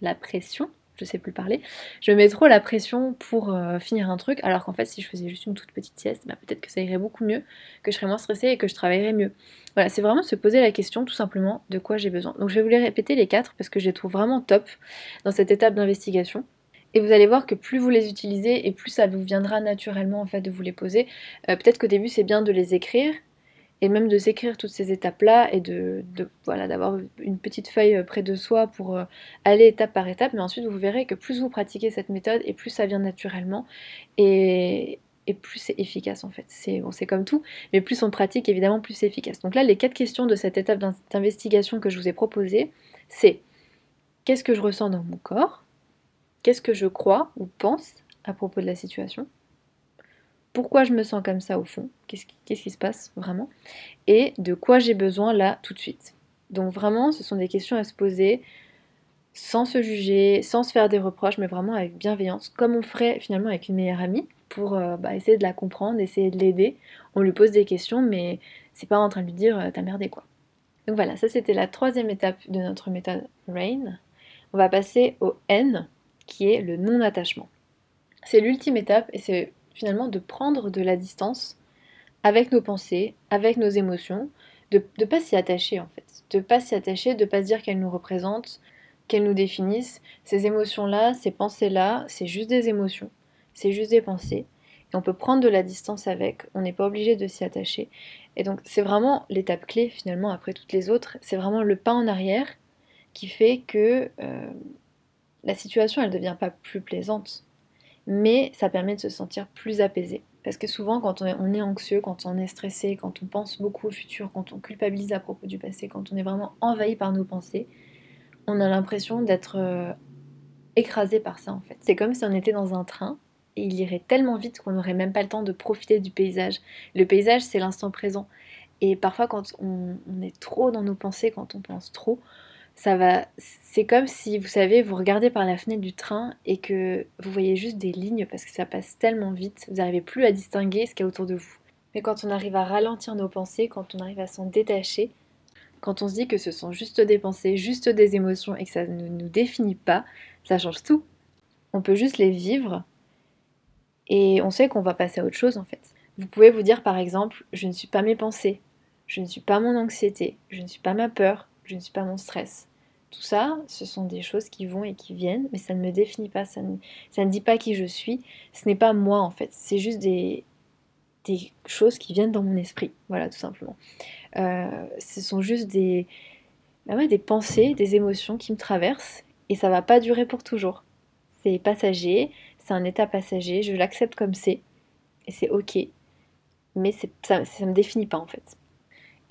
La 0.02 0.16
pression 0.16 0.70
je 0.98 1.06
sais 1.06 1.18
plus 1.18 1.32
parler, 1.32 1.62
je 2.02 2.12
mets 2.12 2.30
trop 2.30 2.48
la 2.48 2.60
pression 2.60 3.14
pour 3.14 3.54
euh, 3.54 3.80
finir 3.80 4.10
un 4.10 4.18
truc, 4.18 4.40
alors 4.44 4.66
qu'en 4.66 4.74
fait 4.74 4.86
si 4.86 5.02
je 5.02 5.08
faisais 5.08 5.30
juste 5.30 5.46
une 5.46 5.54
toute 5.54 5.72
petite 5.72 6.00
sieste, 6.00 6.24
bah, 6.26 6.36
peut-être 6.40 6.62
que 6.62 6.72
ça 6.72 6.82
irait 6.82 6.98
beaucoup 6.98 7.26
mieux, 7.26 7.44
que 7.84 7.92
je 7.92 7.98
serais 7.98 8.08
moins 8.08 8.18
stressée 8.18 8.48
et 8.48 8.58
que 8.58 8.68
je 8.68 8.76
travaillerais 8.76 9.14
mieux. 9.14 9.32
Voilà, 9.76 9.90
c'est 9.90 10.02
vraiment 10.02 10.24
se 10.24 10.36
poser 10.36 10.62
la 10.62 10.72
question 10.72 11.06
tout 11.06 11.14
simplement 11.14 11.64
de 11.70 11.80
quoi 11.80 11.98
j'ai 11.98 12.10
besoin. 12.10 12.34
Donc 12.40 12.50
je 12.50 12.56
vais 12.56 12.62
vous 12.62 12.70
les 12.70 12.78
répéter 12.78 13.16
les 13.16 13.28
quatre 13.28 13.54
parce 13.58 13.70
que 13.70 13.80
je 13.80 13.86
les 13.86 13.94
trouve 13.94 14.12
vraiment 14.12 14.42
top 14.42 14.68
dans 15.26 15.32
cette 15.32 15.52
étape 15.52 15.76
d'investigation. 15.76 16.46
Et 16.94 17.02
vous 17.02 17.12
allez 17.12 17.28
voir 17.28 17.46
que 17.46 17.56
plus 17.56 17.78
vous 17.78 17.90
les 17.90 18.10
utilisez 18.10 18.68
et 18.68 18.72
plus 18.72 18.90
ça 18.90 19.06
vous 19.06 19.22
viendra 19.22 19.60
naturellement 19.60 20.22
en 20.22 20.26
fait 20.26 20.40
de 20.40 20.50
vous 20.50 20.62
les 20.62 20.72
poser. 20.72 21.08
Euh, 21.50 21.58
peut-être 21.58 21.78
qu'au 21.78 21.88
début 21.88 22.08
c'est 22.08 22.24
bien 22.24 22.42
de 22.42 22.54
les 22.54 22.74
écrire, 22.74 23.14
et 23.82 23.90
même 23.90 24.08
de 24.08 24.18
s'écrire 24.18 24.58
toutes 24.58 24.72
ces 24.72 24.92
étapes-là 24.92 25.54
et 25.54 25.60
de, 25.60 26.04
voilà 26.46 26.68
d'avoir 26.68 26.98
une 27.20 27.38
petite 27.38 27.68
feuille 27.68 27.96
euh, 27.96 28.04
près 28.04 28.24
de 28.24 28.36
soi 28.36 28.68
pour 28.68 28.98
euh, 28.98 29.04
aller 29.44 29.68
étape 29.68 29.94
par 29.94 30.08
étape. 30.08 30.34
Mais 30.34 30.40
ensuite, 30.40 30.66
vous 30.66 30.78
verrez 30.78 31.06
que 31.06 31.16
plus 31.16 31.42
vous 31.42 31.50
pratiquez 31.50 31.90
cette 31.92 32.10
méthode 32.10 32.42
et 32.46 32.54
plus 32.54 32.70
ça 32.70 32.86
vient 32.86 33.00
naturellement 33.00 33.66
et, 34.18 35.00
plus 35.42 35.60
c'est 35.60 35.76
efficace 35.80 36.24
en 36.24 36.30
fait. 36.30 36.46
C'est 36.48 37.06
comme 37.08 37.26
tout, 37.26 37.42
mais 37.74 37.82
plus 37.82 38.04
on 38.04 38.12
pratique, 38.12 38.48
évidemment, 38.48 38.80
plus 38.80 38.94
c'est 38.94 39.08
efficace. 39.08 39.40
Donc 39.40 39.56
là, 39.56 39.64
les 39.64 39.76
quatre 39.76 39.94
questions 39.94 40.28
de 40.28 40.36
cette 40.36 40.58
étape 40.58 40.80
d'investigation 41.12 41.80
que 41.80 41.90
je 41.90 42.00
vous 42.00 42.08
ai 42.08 42.14
proposée, 42.14 42.72
c'est 43.10 43.40
qu'est-ce 44.24 44.44
que 44.44 44.54
je 44.54 44.62
ressens 44.62 44.92
dans 44.92 45.04
mon 45.04 45.18
corps? 45.18 45.64
Qu'est-ce 46.44 46.62
que 46.62 46.76
je 46.76 46.86
crois 46.86 47.32
ou 47.38 47.48
pense 47.58 47.96
à 48.24 48.34
propos 48.34 48.62
de 48.62 48.68
la 48.68 48.76
situation? 48.76 49.28
Pourquoi 50.56 50.86
je 50.86 50.94
me 50.94 51.04
sens 51.04 51.22
comme 51.24 51.42
ça 51.42 51.60
au 51.60 51.66
fond, 51.66 51.90
qu'est-ce 52.08 52.26
qui, 52.64 52.70
se 52.70 52.78
passe 52.78 53.12
vraiment, 53.18 53.50
et 54.08 54.34
de 54.38 54.54
quoi 54.54 54.80
j'ai 54.80 54.94
besoin 54.94 55.34
là 55.34 55.60
tout 55.62 55.74
de 55.74 55.80
suite? 55.80 56.16
Donc 56.50 56.72
vraiment, 56.72 57.12
ce 57.12 57.24
sont 57.24 57.36
des 57.36 57.50
questions 57.50 57.76
à 57.76 57.84
se 57.84 57.94
poser 57.94 58.42
sans 59.34 59.66
se 59.66 59.82
juger, 59.82 60.42
sans 60.42 60.64
se 60.64 60.72
faire 60.72 60.88
des 60.88 60.98
reproches, 60.98 61.38
mais 61.38 61.48
vraiment 61.48 61.74
avec 61.74 61.98
bienveillance, 61.98 62.48
comme 62.48 62.74
on 62.74 62.82
ferait 62.82 63.20
finalement 63.20 63.50
avec 63.50 63.68
une 63.68 63.76
meilleure 63.76 64.00
amie, 64.00 64.28
pour 64.48 64.76
euh, 64.76 64.96
bah, 64.96 65.14
essayer 65.14 65.38
de 65.38 65.44
la 65.44 65.52
comprendre, 65.52 66.00
essayer 66.00 66.32
de 66.32 66.38
l'aider. 66.38 66.78
On 67.16 67.22
lui 67.22 67.34
pose 67.34 67.52
des 67.52 67.66
questions, 67.66 68.02
mais 68.02 68.40
c'est 68.74 68.88
pas 68.88 68.98
en 68.98 69.10
train 69.10 69.22
de 69.22 69.26
lui 69.26 69.34
dire 69.34 69.60
euh, 69.60 69.70
t'as 69.74 69.82
merdé 69.82 70.08
quoi. 70.08 70.24
Donc 70.88 70.96
voilà, 70.96 71.18
ça 71.18 71.28
c'était 71.28 71.54
la 71.54 71.68
troisième 71.68 72.10
étape 72.10 72.38
de 72.48 72.60
notre 72.60 72.90
méthode 72.90 73.28
RAIN. 73.50 74.00
On 74.54 74.58
va 74.58 74.70
passer 74.70 75.18
au 75.20 75.36
N, 75.50 75.90
qui 76.28 76.50
est 76.50 76.62
le 76.62 76.78
non-attachement. 76.78 77.50
C'est 78.24 78.40
l'ultime 78.40 78.78
étape 78.78 79.10
et 79.12 79.18
c'est 79.18 79.52
finalement 79.76 80.08
de 80.08 80.18
prendre 80.20 80.72
de 80.72 80.82
la 80.82 80.96
distance 80.96 81.58
avec 82.24 82.52
nos 82.52 82.62
pensées, 82.62 83.14
avec 83.30 83.58
nos 83.58 83.70
émotions, 83.70 84.30
de 84.72 84.84
ne 84.98 85.06
pas 85.06 85.20
s'y 85.20 85.36
attacher 85.36 85.80
en 85.80 85.88
fait, 85.94 86.24
de 86.32 86.40
ne 86.40 86.44
pas 86.44 86.60
s'y 86.60 86.74
attacher, 86.74 87.14
de 87.14 87.24
ne 87.24 87.30
pas 87.30 87.42
se 87.42 87.48
dire 87.48 87.62
qu'elles 87.62 87.80
nous 87.80 87.90
représentent, 87.90 88.60
qu'elles 89.08 89.24
nous 89.24 89.36
définissent. 89.36 90.02
Ces 90.24 90.48
émotions-là, 90.48 91.14
ces 91.14 91.30
pensées-là, 91.30 92.06
c'est 92.08 92.26
juste 92.26 92.50
des 92.50 92.68
émotions, 92.68 93.12
c'est 93.54 93.72
juste 93.72 93.92
des 93.92 94.02
pensées. 94.02 94.46
Et 94.92 94.96
on 94.96 95.02
peut 95.02 95.14
prendre 95.14 95.44
de 95.44 95.50
la 95.50 95.62
distance 95.62 96.08
avec, 96.08 96.44
on 96.56 96.62
n'est 96.62 96.74
pas 96.74 96.88
obligé 96.88 97.16
de 97.16 97.28
s'y 97.28 97.44
attacher. 97.44 97.90
Et 98.38 98.44
donc 98.44 98.60
c'est 98.64 98.82
vraiment 98.82 99.26
l'étape 99.30 99.68
clé 99.68 99.90
finalement 99.90 100.32
après 100.32 100.54
toutes 100.54 100.74
les 100.74 100.90
autres, 100.90 101.18
c'est 101.22 101.38
vraiment 101.38 101.62
le 101.62 101.76
pas 101.76 101.94
en 101.94 102.08
arrière 102.08 102.48
qui 103.14 103.28
fait 103.28 103.62
que 103.68 104.10
euh, 104.20 104.50
la 105.44 105.56
situation 105.56 106.02
elle 106.02 106.10
ne 106.10 106.16
devient 106.16 106.36
pas 106.40 106.50
plus 106.50 106.82
plaisante, 106.82 107.46
mais 108.08 108.52
ça 108.54 108.70
permet 108.70 108.96
de 108.96 109.02
se 109.02 109.10
sentir 109.10 109.48
plus 109.48 109.82
apaisé. 109.82 110.24
Parce 110.44 110.58
que 110.58 110.68
souvent, 110.68 111.02
quand 111.02 111.24
on 111.24 111.54
est, 111.54 111.62
anxieux, 111.62 112.02
quand 112.02 112.26
on 112.28 112.38
est 112.38 112.48
stressé, 112.48 112.98
quand 112.98 113.24
on 113.24 113.26
pense 113.26 113.60
beaucoup 113.60 113.88
au 113.88 113.92
futur, 113.92 114.30
quand 114.32 114.54
on 114.54 114.60
culpabilise 114.60 115.12
à 115.12 115.20
propos 115.20 115.48
du 115.48 115.58
passé, 115.58 115.88
quand 115.88 116.14
on 116.14 116.18
est 116.18 116.24
vraiment 116.24 116.54
envahi 116.62 116.96
par 116.96 117.12
nos 117.12 117.24
pensées, 117.24 117.68
on 118.46 118.60
a 118.62 118.70
l'impression 118.70 119.24
d'être 119.24 119.58
euh, 119.58 119.92
écrasé 120.76 121.20
par 121.20 121.40
ça 121.40 121.52
en 121.52 121.62
fait. 121.62 121.78
C'est 121.80 121.96
comme 121.96 122.14
si 122.14 122.24
on 122.26 122.32
était 122.32 122.52
dans 122.52 122.76
un 122.76 122.84
train 122.84 123.18
et 123.56 123.64
il 123.64 123.74
irait 123.80 124.04
tellement 124.08 124.38
vite 124.38 124.60
qu'on 124.60 124.74
n'aurait 124.74 124.94
même 124.94 125.14
pas 125.14 125.24
le 125.24 125.30
temps 125.30 125.44
de 125.44 125.52
profiter 125.52 126.00
du 126.00 126.12
paysage. 126.12 126.60
Le 126.94 127.06
paysage, 127.06 127.42
c'est 127.42 127.60
l'instant 127.60 127.90
présent. 127.90 128.28
Et 128.82 128.96
parfois, 128.96 129.28
quand 129.28 129.54
on, 129.60 129.98
est 130.22 130.38
trop 130.40 130.72
dans 130.72 130.82
nos 130.82 130.96
pensées, 130.96 131.32
quand 131.32 131.56
on 131.56 131.62
pense 131.62 131.92
trop, 131.92 132.20
ça 132.76 132.98
va. 132.98 133.26
C'est 133.38 133.86
comme 133.86 134.08
si, 134.08 134.38
vous 134.38 134.48
savez, 134.48 134.82
vous 134.82 134.96
regardez 134.96 135.30
par 135.30 135.46
la 135.46 135.58
fenêtre 135.58 135.82
du 135.82 135.94
train 135.94 136.34
et 136.46 136.58
que 136.58 137.08
vous 137.20 137.32
voyez 137.32 137.56
juste 137.56 137.78
des 137.78 137.92
lignes 137.92 138.26
parce 138.26 138.46
que 138.46 138.52
ça 138.52 138.66
passe 138.66 138.98
tellement 139.00 139.32
vite, 139.32 139.66
vous 139.70 139.76
n'arrivez 139.76 140.02
plus 140.02 140.26
à 140.26 140.32
distinguer 140.32 140.86
ce 140.86 140.94
qu'il 140.94 141.04
y 141.04 141.06
a 141.06 141.08
autour 141.08 141.26
de 141.26 141.36
vous. 141.36 141.58
Mais 141.94 142.02
quand 142.02 142.26
on 142.26 142.30
arrive 142.30 142.56
à 142.56 142.66
ralentir 142.66 143.16
nos 143.16 143.30
pensées, 143.30 143.70
quand 143.70 143.96
on 143.96 144.00
arrive 144.00 144.20
à 144.20 144.28
s'en 144.28 144.46
détacher, 144.46 145.12
quand 145.80 146.02
on 146.02 146.10
se 146.10 146.16
dit 146.16 146.28
que 146.28 146.38
ce 146.38 146.52
sont 146.52 146.72
juste 146.72 147.00
des 147.00 147.18
pensées, 147.18 147.58
juste 147.58 147.88
des 147.88 148.16
émotions 148.16 148.56
et 148.56 148.66
que 148.66 148.72
ça 148.72 148.86
ne 148.86 149.08
nous 149.08 149.30
définit 149.30 149.76
pas, 149.76 150.04
ça 150.44 150.58
change 150.58 150.84
tout. 150.84 151.04
On 151.74 151.82
peut 151.82 151.96
juste 151.96 152.18
les 152.18 152.32
vivre 152.32 152.84
et 154.08 154.42
on 154.42 154.52
sait 154.52 154.68
qu'on 154.68 154.82
va 154.82 154.94
passer 154.94 155.22
à 155.22 155.26
autre 155.26 155.38
chose 155.38 155.58
en 155.58 155.64
fait. 155.64 155.80
Vous 156.18 156.28
pouvez 156.28 156.50
vous 156.52 156.62
dire 156.62 156.84
par 156.84 156.98
exemple, 156.98 157.46
je 157.54 157.68
ne 157.68 157.72
suis 157.72 157.88
pas 157.88 158.02
mes 158.02 158.16
pensées, 158.16 158.60
je 159.08 159.22
ne 159.22 159.26
suis 159.26 159.42
pas 159.42 159.60
mon 159.60 159.78
anxiété, 159.78 160.38
je 160.50 160.62
ne 160.62 160.68
suis 160.68 160.80
pas 160.80 160.94
ma 160.94 161.10
peur, 161.10 161.48
je 161.66 161.76
ne 161.76 161.80
suis 161.80 161.92
pas 161.92 162.04
mon 162.04 162.18
stress. 162.18 162.68
Tout 163.12 163.22
ça, 163.22 163.58
ce 163.68 163.86
sont 163.86 164.06
des 164.06 164.22
choses 164.22 164.50
qui 164.50 164.66
vont 164.66 164.84
et 164.84 164.94
qui 164.94 165.14
viennent, 165.14 165.48
mais 165.52 165.58
ça 165.58 165.74
ne 165.74 165.82
me 165.82 165.92
définit 165.92 166.30
pas, 166.30 166.46
ça 166.46 166.62
ne, 166.62 166.78
ne 167.18 167.26
dit 167.26 167.42
pas 167.42 167.58
qui 167.58 167.76
je 167.76 167.86
suis. 167.86 168.22
Ce 168.52 168.68
n'est 168.68 168.76
pas 168.76 168.94
moi 168.94 169.20
en 169.20 169.32
fait, 169.32 169.50
c'est 169.52 169.78
juste 169.78 170.00
des, 170.00 170.44
choses 171.66 171.98
qui 171.98 172.14
viennent 172.14 172.32
dans 172.32 172.44
mon 172.44 172.58
esprit, 172.58 172.92
voilà 173.10 173.30
tout 173.30 173.38
simplement. 173.38 173.76
Euh, 174.36 174.86
ce 175.00 175.22
sont 175.22 175.42
juste 175.42 175.68
des, 175.68 176.08
bah 176.86 177.08
des 177.08 177.18
pensées, 177.18 177.74
des 177.74 177.96
émotions 177.96 178.38
qui 178.38 178.52
me 178.52 178.58
traversent, 178.58 179.24
et 179.50 179.56
ça 179.56 179.70
va 179.70 179.82
pas 179.82 180.00
durer 180.00 180.26
pour 180.26 180.44
toujours. 180.44 180.84
C'est 181.42 181.58
passager, 181.60 182.32
c'est 182.60 182.74
un 182.74 182.84
état 182.84 183.08
passager, 183.08 183.64
je 183.64 183.74
l'accepte 183.74 184.16
comme 184.16 184.34
c'est, 184.34 184.62
et 185.26 185.32
c'est 185.32 185.50
ok, 185.50 185.78
mais 186.76 186.92
ça 186.92 187.40
ne 187.62 187.66
me 187.68 187.74
définit 187.74 188.08
pas 188.08 188.18
en 188.18 188.28
fait. 188.28 188.58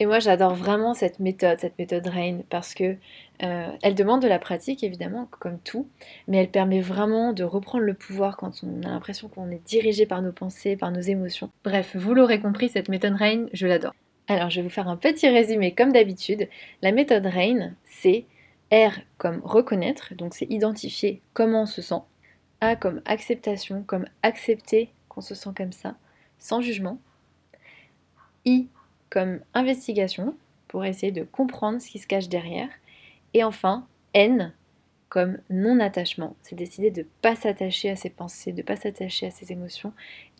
Et 0.01 0.07
moi, 0.07 0.19
j'adore 0.19 0.55
vraiment 0.55 0.93
cette 0.93 1.21
méthode, 1.21 1.59
cette 1.61 1.79
méthode 1.79 2.07
RAIN, 2.07 2.41
parce 2.51 2.75
que 2.75 2.97
euh, 3.43 3.71
elle 3.83 3.95
demande 3.95 4.23
de 4.23 4.29
la 4.29 4.41
pratique, 4.41 4.83
évidemment, 4.83 5.29
comme 5.39 5.59
tout, 5.61 5.87
mais 6.27 6.39
elle 6.39 6.51
permet 6.51 6.81
vraiment 6.81 7.33
de 7.33 7.45
reprendre 7.45 7.85
le 7.85 7.95
pouvoir 7.95 8.37
quand 8.37 8.65
on 8.65 8.83
a 8.83 8.91
l'impression 8.91 9.29
qu'on 9.29 9.51
est 9.51 9.65
dirigé 9.65 10.05
par 10.05 10.21
nos 10.21 10.33
pensées, 10.33 10.77
par 10.77 10.91
nos 10.91 11.01
émotions. 11.01 11.51
Bref, 11.63 11.95
vous 11.95 12.13
l'aurez 12.15 12.41
compris, 12.41 12.69
cette 12.69 12.89
méthode 12.89 13.15
RAIN, 13.15 13.47
je 13.53 13.69
l'adore. 13.69 13.95
Alors, 14.27 14.51
je 14.51 14.57
vais 14.57 14.63
vous 14.63 14.71
faire 14.71 14.89
un 14.89 14.97
petit 14.97 15.29
résumé 15.29 15.73
comme 15.75 15.93
d'habitude. 15.93 16.49
La 16.83 16.91
méthode 16.91 17.27
RAIN, 17.27 17.75
c'est 17.85 18.25
R 18.73 19.01
comme 19.19 19.41
reconnaître, 19.45 20.15
donc 20.15 20.35
c'est 20.35 20.51
identifier 20.51 21.21
comment 21.35 21.63
on 21.63 21.67
se 21.67 21.83
sent. 21.83 22.01
A 22.61 22.75
comme 22.75 23.01
acceptation, 23.05 23.85
comme 23.87 24.07
accepter 24.23 24.91
qu'on 25.09 25.21
se 25.21 25.35
sent 25.35 25.51
comme 25.57 25.73
ça, 25.73 25.95
sans 26.39 26.61
jugement. 26.61 26.99
I 28.45 28.69
comme 29.15 29.39
investigation 29.55 30.35
pour 30.67 30.85
essayer 30.85 31.13
de 31.13 31.23
comprendre 31.23 31.81
ce 31.81 31.89
qui 31.89 32.01
se 32.01 32.09
cache 32.09 32.29
derrière. 32.29 32.69
Et 33.33 33.45
enfin, 33.45 33.87
N 34.13 34.53
comme 35.09 35.39
non-attachement, 35.49 36.35
c'est 36.43 36.57
décider 36.57 36.91
de 36.91 37.03
ne 37.03 37.07
pas 37.23 37.37
s'attacher 37.37 37.91
à 37.91 37.95
ses 37.95 38.11
pensées, 38.11 38.51
de 38.51 38.57
ne 38.57 38.63
pas 38.65 38.75
s'attacher 38.75 39.27
à 39.27 39.31
ses 39.31 39.53
émotions 39.53 39.93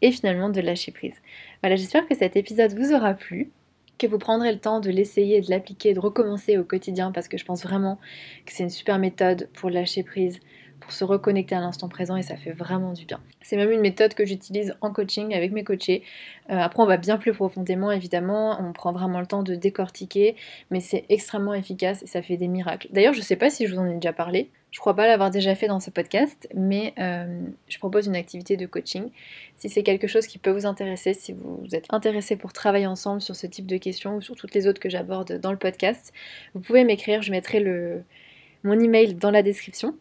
et 0.03 0.11
finalement 0.11 0.49
de 0.49 0.61
lâcher 0.61 0.91
prise. 0.91 1.15
Voilà, 1.63 1.77
j'espère 1.77 2.09
que 2.09 2.17
cet 2.17 2.35
épisode 2.35 2.77
vous 2.77 2.93
aura 2.93 3.15
plu, 3.15 3.53
que 3.97 4.09
vous 4.09 4.19
prendrez 4.19 4.53
le 4.53 4.59
temps 4.59 4.81
de 4.81 4.91
l'essayer, 4.91 5.41
de 5.41 5.51
l'appliquer, 5.51 5.95
de 5.95 6.01
recommencer 6.01 6.59
au 6.59 6.65
quotidien 6.65 7.13
parce 7.13 7.29
que 7.29 7.39
je 7.39 7.45
pense 7.45 7.63
vraiment 7.63 8.01
que 8.45 8.53
c'est 8.53 8.65
une 8.65 8.71
super 8.71 8.99
méthode 8.99 9.49
pour 9.55 9.71
lâcher 9.71 10.03
prise, 10.03 10.41
se 10.89 11.05
reconnecter 11.05 11.55
à 11.55 11.61
l'instant 11.61 11.89
présent 11.89 12.17
et 12.17 12.23
ça 12.23 12.37
fait 12.37 12.53
vraiment 12.53 12.93
du 12.93 13.05
bien. 13.05 13.21
C'est 13.43 13.57
même 13.57 13.71
une 13.71 13.81
méthode 13.81 14.15
que 14.15 14.25
j'utilise 14.25 14.75
en 14.81 14.93
coaching 14.93 15.35
avec 15.35 15.53
mes 15.53 15.65
coachés. 15.65 16.03
Euh, 16.51 16.59
après, 16.59 16.83
on 16.83 16.87
va 16.87 16.97
bien 16.97 17.17
plus 17.17 17.33
profondément, 17.33 17.91
évidemment, 17.91 18.59
on 18.61 18.73
prend 18.73 18.93
vraiment 18.93 19.21
le 19.21 19.27
temps 19.27 19.43
de 19.43 19.55
décortiquer, 19.55 20.37
mais 20.71 20.81
c'est 20.81 21.05
extrêmement 21.09 21.55
efficace 21.55 22.03
et 22.03 22.07
ça 22.07 22.23
fait 22.23 22.37
des 22.37 22.49
miracles. 22.49 22.89
D'ailleurs, 22.91 23.15
je 23.15 23.21
sais 23.21 23.37
pas 23.37 23.51
si 23.51 23.67
je 23.67 23.75
vous 23.75 23.81
en 23.81 23.87
ai 23.87 23.95
déjà 23.95 24.13
parlé, 24.13 24.51
Je 24.71 24.81
crois 24.81 24.95
pas 24.95 25.07
l'avoir 25.07 25.31
déjà 25.31 25.55
fait 25.55 25.69
dans 25.69 25.79
ce 25.79 25.91
podcast, 25.91 26.49
mais 26.55 26.95
euh, 26.99 27.41
je 27.69 27.79
propose 27.79 28.09
une 28.09 28.17
activité 28.17 28.57
de 28.57 28.67
coaching. 28.67 29.11
Si 29.57 29.69
c'est 29.69 29.85
quelque 29.85 30.09
chose 30.09 30.27
qui 30.27 30.39
peut 30.39 30.51
vous 30.51 30.67
intéresser, 30.67 31.15
si 31.15 31.33
vous 31.33 31.65
êtes 31.73 31.87
intéressé 31.91 32.35
pour 32.37 32.53
travailler 32.53 32.87
ensemble 32.87 33.21
sur 33.21 33.37
ce 33.37 33.47
type 33.47 33.67
de 33.67 33.77
questions 33.77 34.17
ou 34.17 34.21
sur 34.21 34.35
toutes 34.35 34.53
les 34.53 34.67
autres 34.67 34.81
que 34.81 34.91
j'aborde 34.91 35.39
dans 35.39 35.53
le 35.53 35.59
podcast, 35.59 36.13
vous 36.55 36.61
pouvez 36.61 36.83
m'écrire, 36.83 37.23
je 37.23 37.31
mettrai 37.31 37.65
mon 38.65 38.81
email 38.81 39.15
dans 39.15 39.31
la 39.31 39.43
description. 39.43 39.95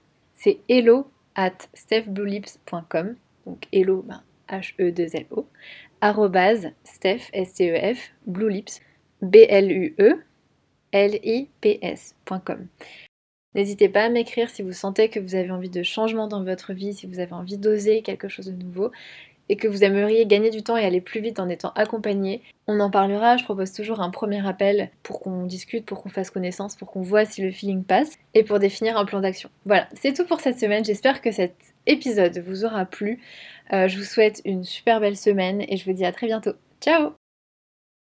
C'est 0.43 0.59
hello 0.67 1.07
at 1.35 1.69
stephbluelips.com. 1.73 3.15
Donc 3.45 3.65
hello, 3.71 4.01
ben, 4.01 4.21
H-E-2-L-O, 4.49 5.47
arrobase 6.01 6.73
steph, 6.83 7.29
S-T-E-F, 7.31 8.11
bluelips, 8.25 8.81
B-L-U-E, 9.21 10.21
L-I-P-S.com. 10.91 12.67
N'hésitez 13.55 13.87
pas 13.87 14.03
à 14.03 14.09
m'écrire 14.09 14.49
si 14.49 14.63
vous 14.63 14.73
sentez 14.73 15.07
que 15.07 15.21
vous 15.21 15.35
avez 15.35 15.51
envie 15.51 15.69
de 15.69 15.81
changement 15.81 16.27
dans 16.27 16.43
votre 16.43 16.73
vie, 16.73 16.93
si 16.93 17.07
vous 17.07 17.19
avez 17.19 17.31
envie 17.31 17.57
d'oser 17.57 18.01
quelque 18.01 18.27
chose 18.27 18.47
de 18.47 18.63
nouveau 18.63 18.91
et 19.49 19.55
que 19.55 19.67
vous 19.67 19.83
aimeriez 19.83 20.25
gagner 20.25 20.49
du 20.49 20.63
temps 20.63 20.77
et 20.77 20.85
aller 20.85 21.01
plus 21.01 21.21
vite 21.21 21.39
en 21.39 21.49
étant 21.49 21.71
accompagné. 21.75 22.41
On 22.67 22.79
en 22.79 22.89
parlera, 22.89 23.37
je 23.37 23.43
propose 23.43 23.73
toujours 23.73 23.99
un 24.01 24.09
premier 24.09 24.45
appel 24.47 24.89
pour 25.03 25.19
qu'on 25.19 25.45
discute, 25.45 25.85
pour 25.85 26.01
qu'on 26.01 26.09
fasse 26.09 26.29
connaissance, 26.29 26.75
pour 26.75 26.91
qu'on 26.91 27.01
voit 27.01 27.25
si 27.25 27.41
le 27.41 27.51
feeling 27.51 27.83
passe 27.83 28.17
et 28.33 28.43
pour 28.43 28.59
définir 28.59 28.97
un 28.97 29.05
plan 29.05 29.19
d'action. 29.19 29.49
Voilà, 29.65 29.87
c'est 29.93 30.13
tout 30.13 30.25
pour 30.25 30.39
cette 30.39 30.59
semaine, 30.59 30.85
j'espère 30.85 31.21
que 31.21 31.31
cet 31.31 31.55
épisode 31.85 32.37
vous 32.39 32.65
aura 32.65 32.85
plu. 32.85 33.19
Euh, 33.73 33.87
je 33.87 33.97
vous 33.97 34.05
souhaite 34.05 34.41
une 34.45 34.63
super 34.63 34.99
belle 34.99 35.17
semaine 35.17 35.63
et 35.67 35.77
je 35.77 35.85
vous 35.85 35.93
dis 35.93 36.05
à 36.05 36.11
très 36.11 36.27
bientôt. 36.27 36.53
Ciao 36.81 37.22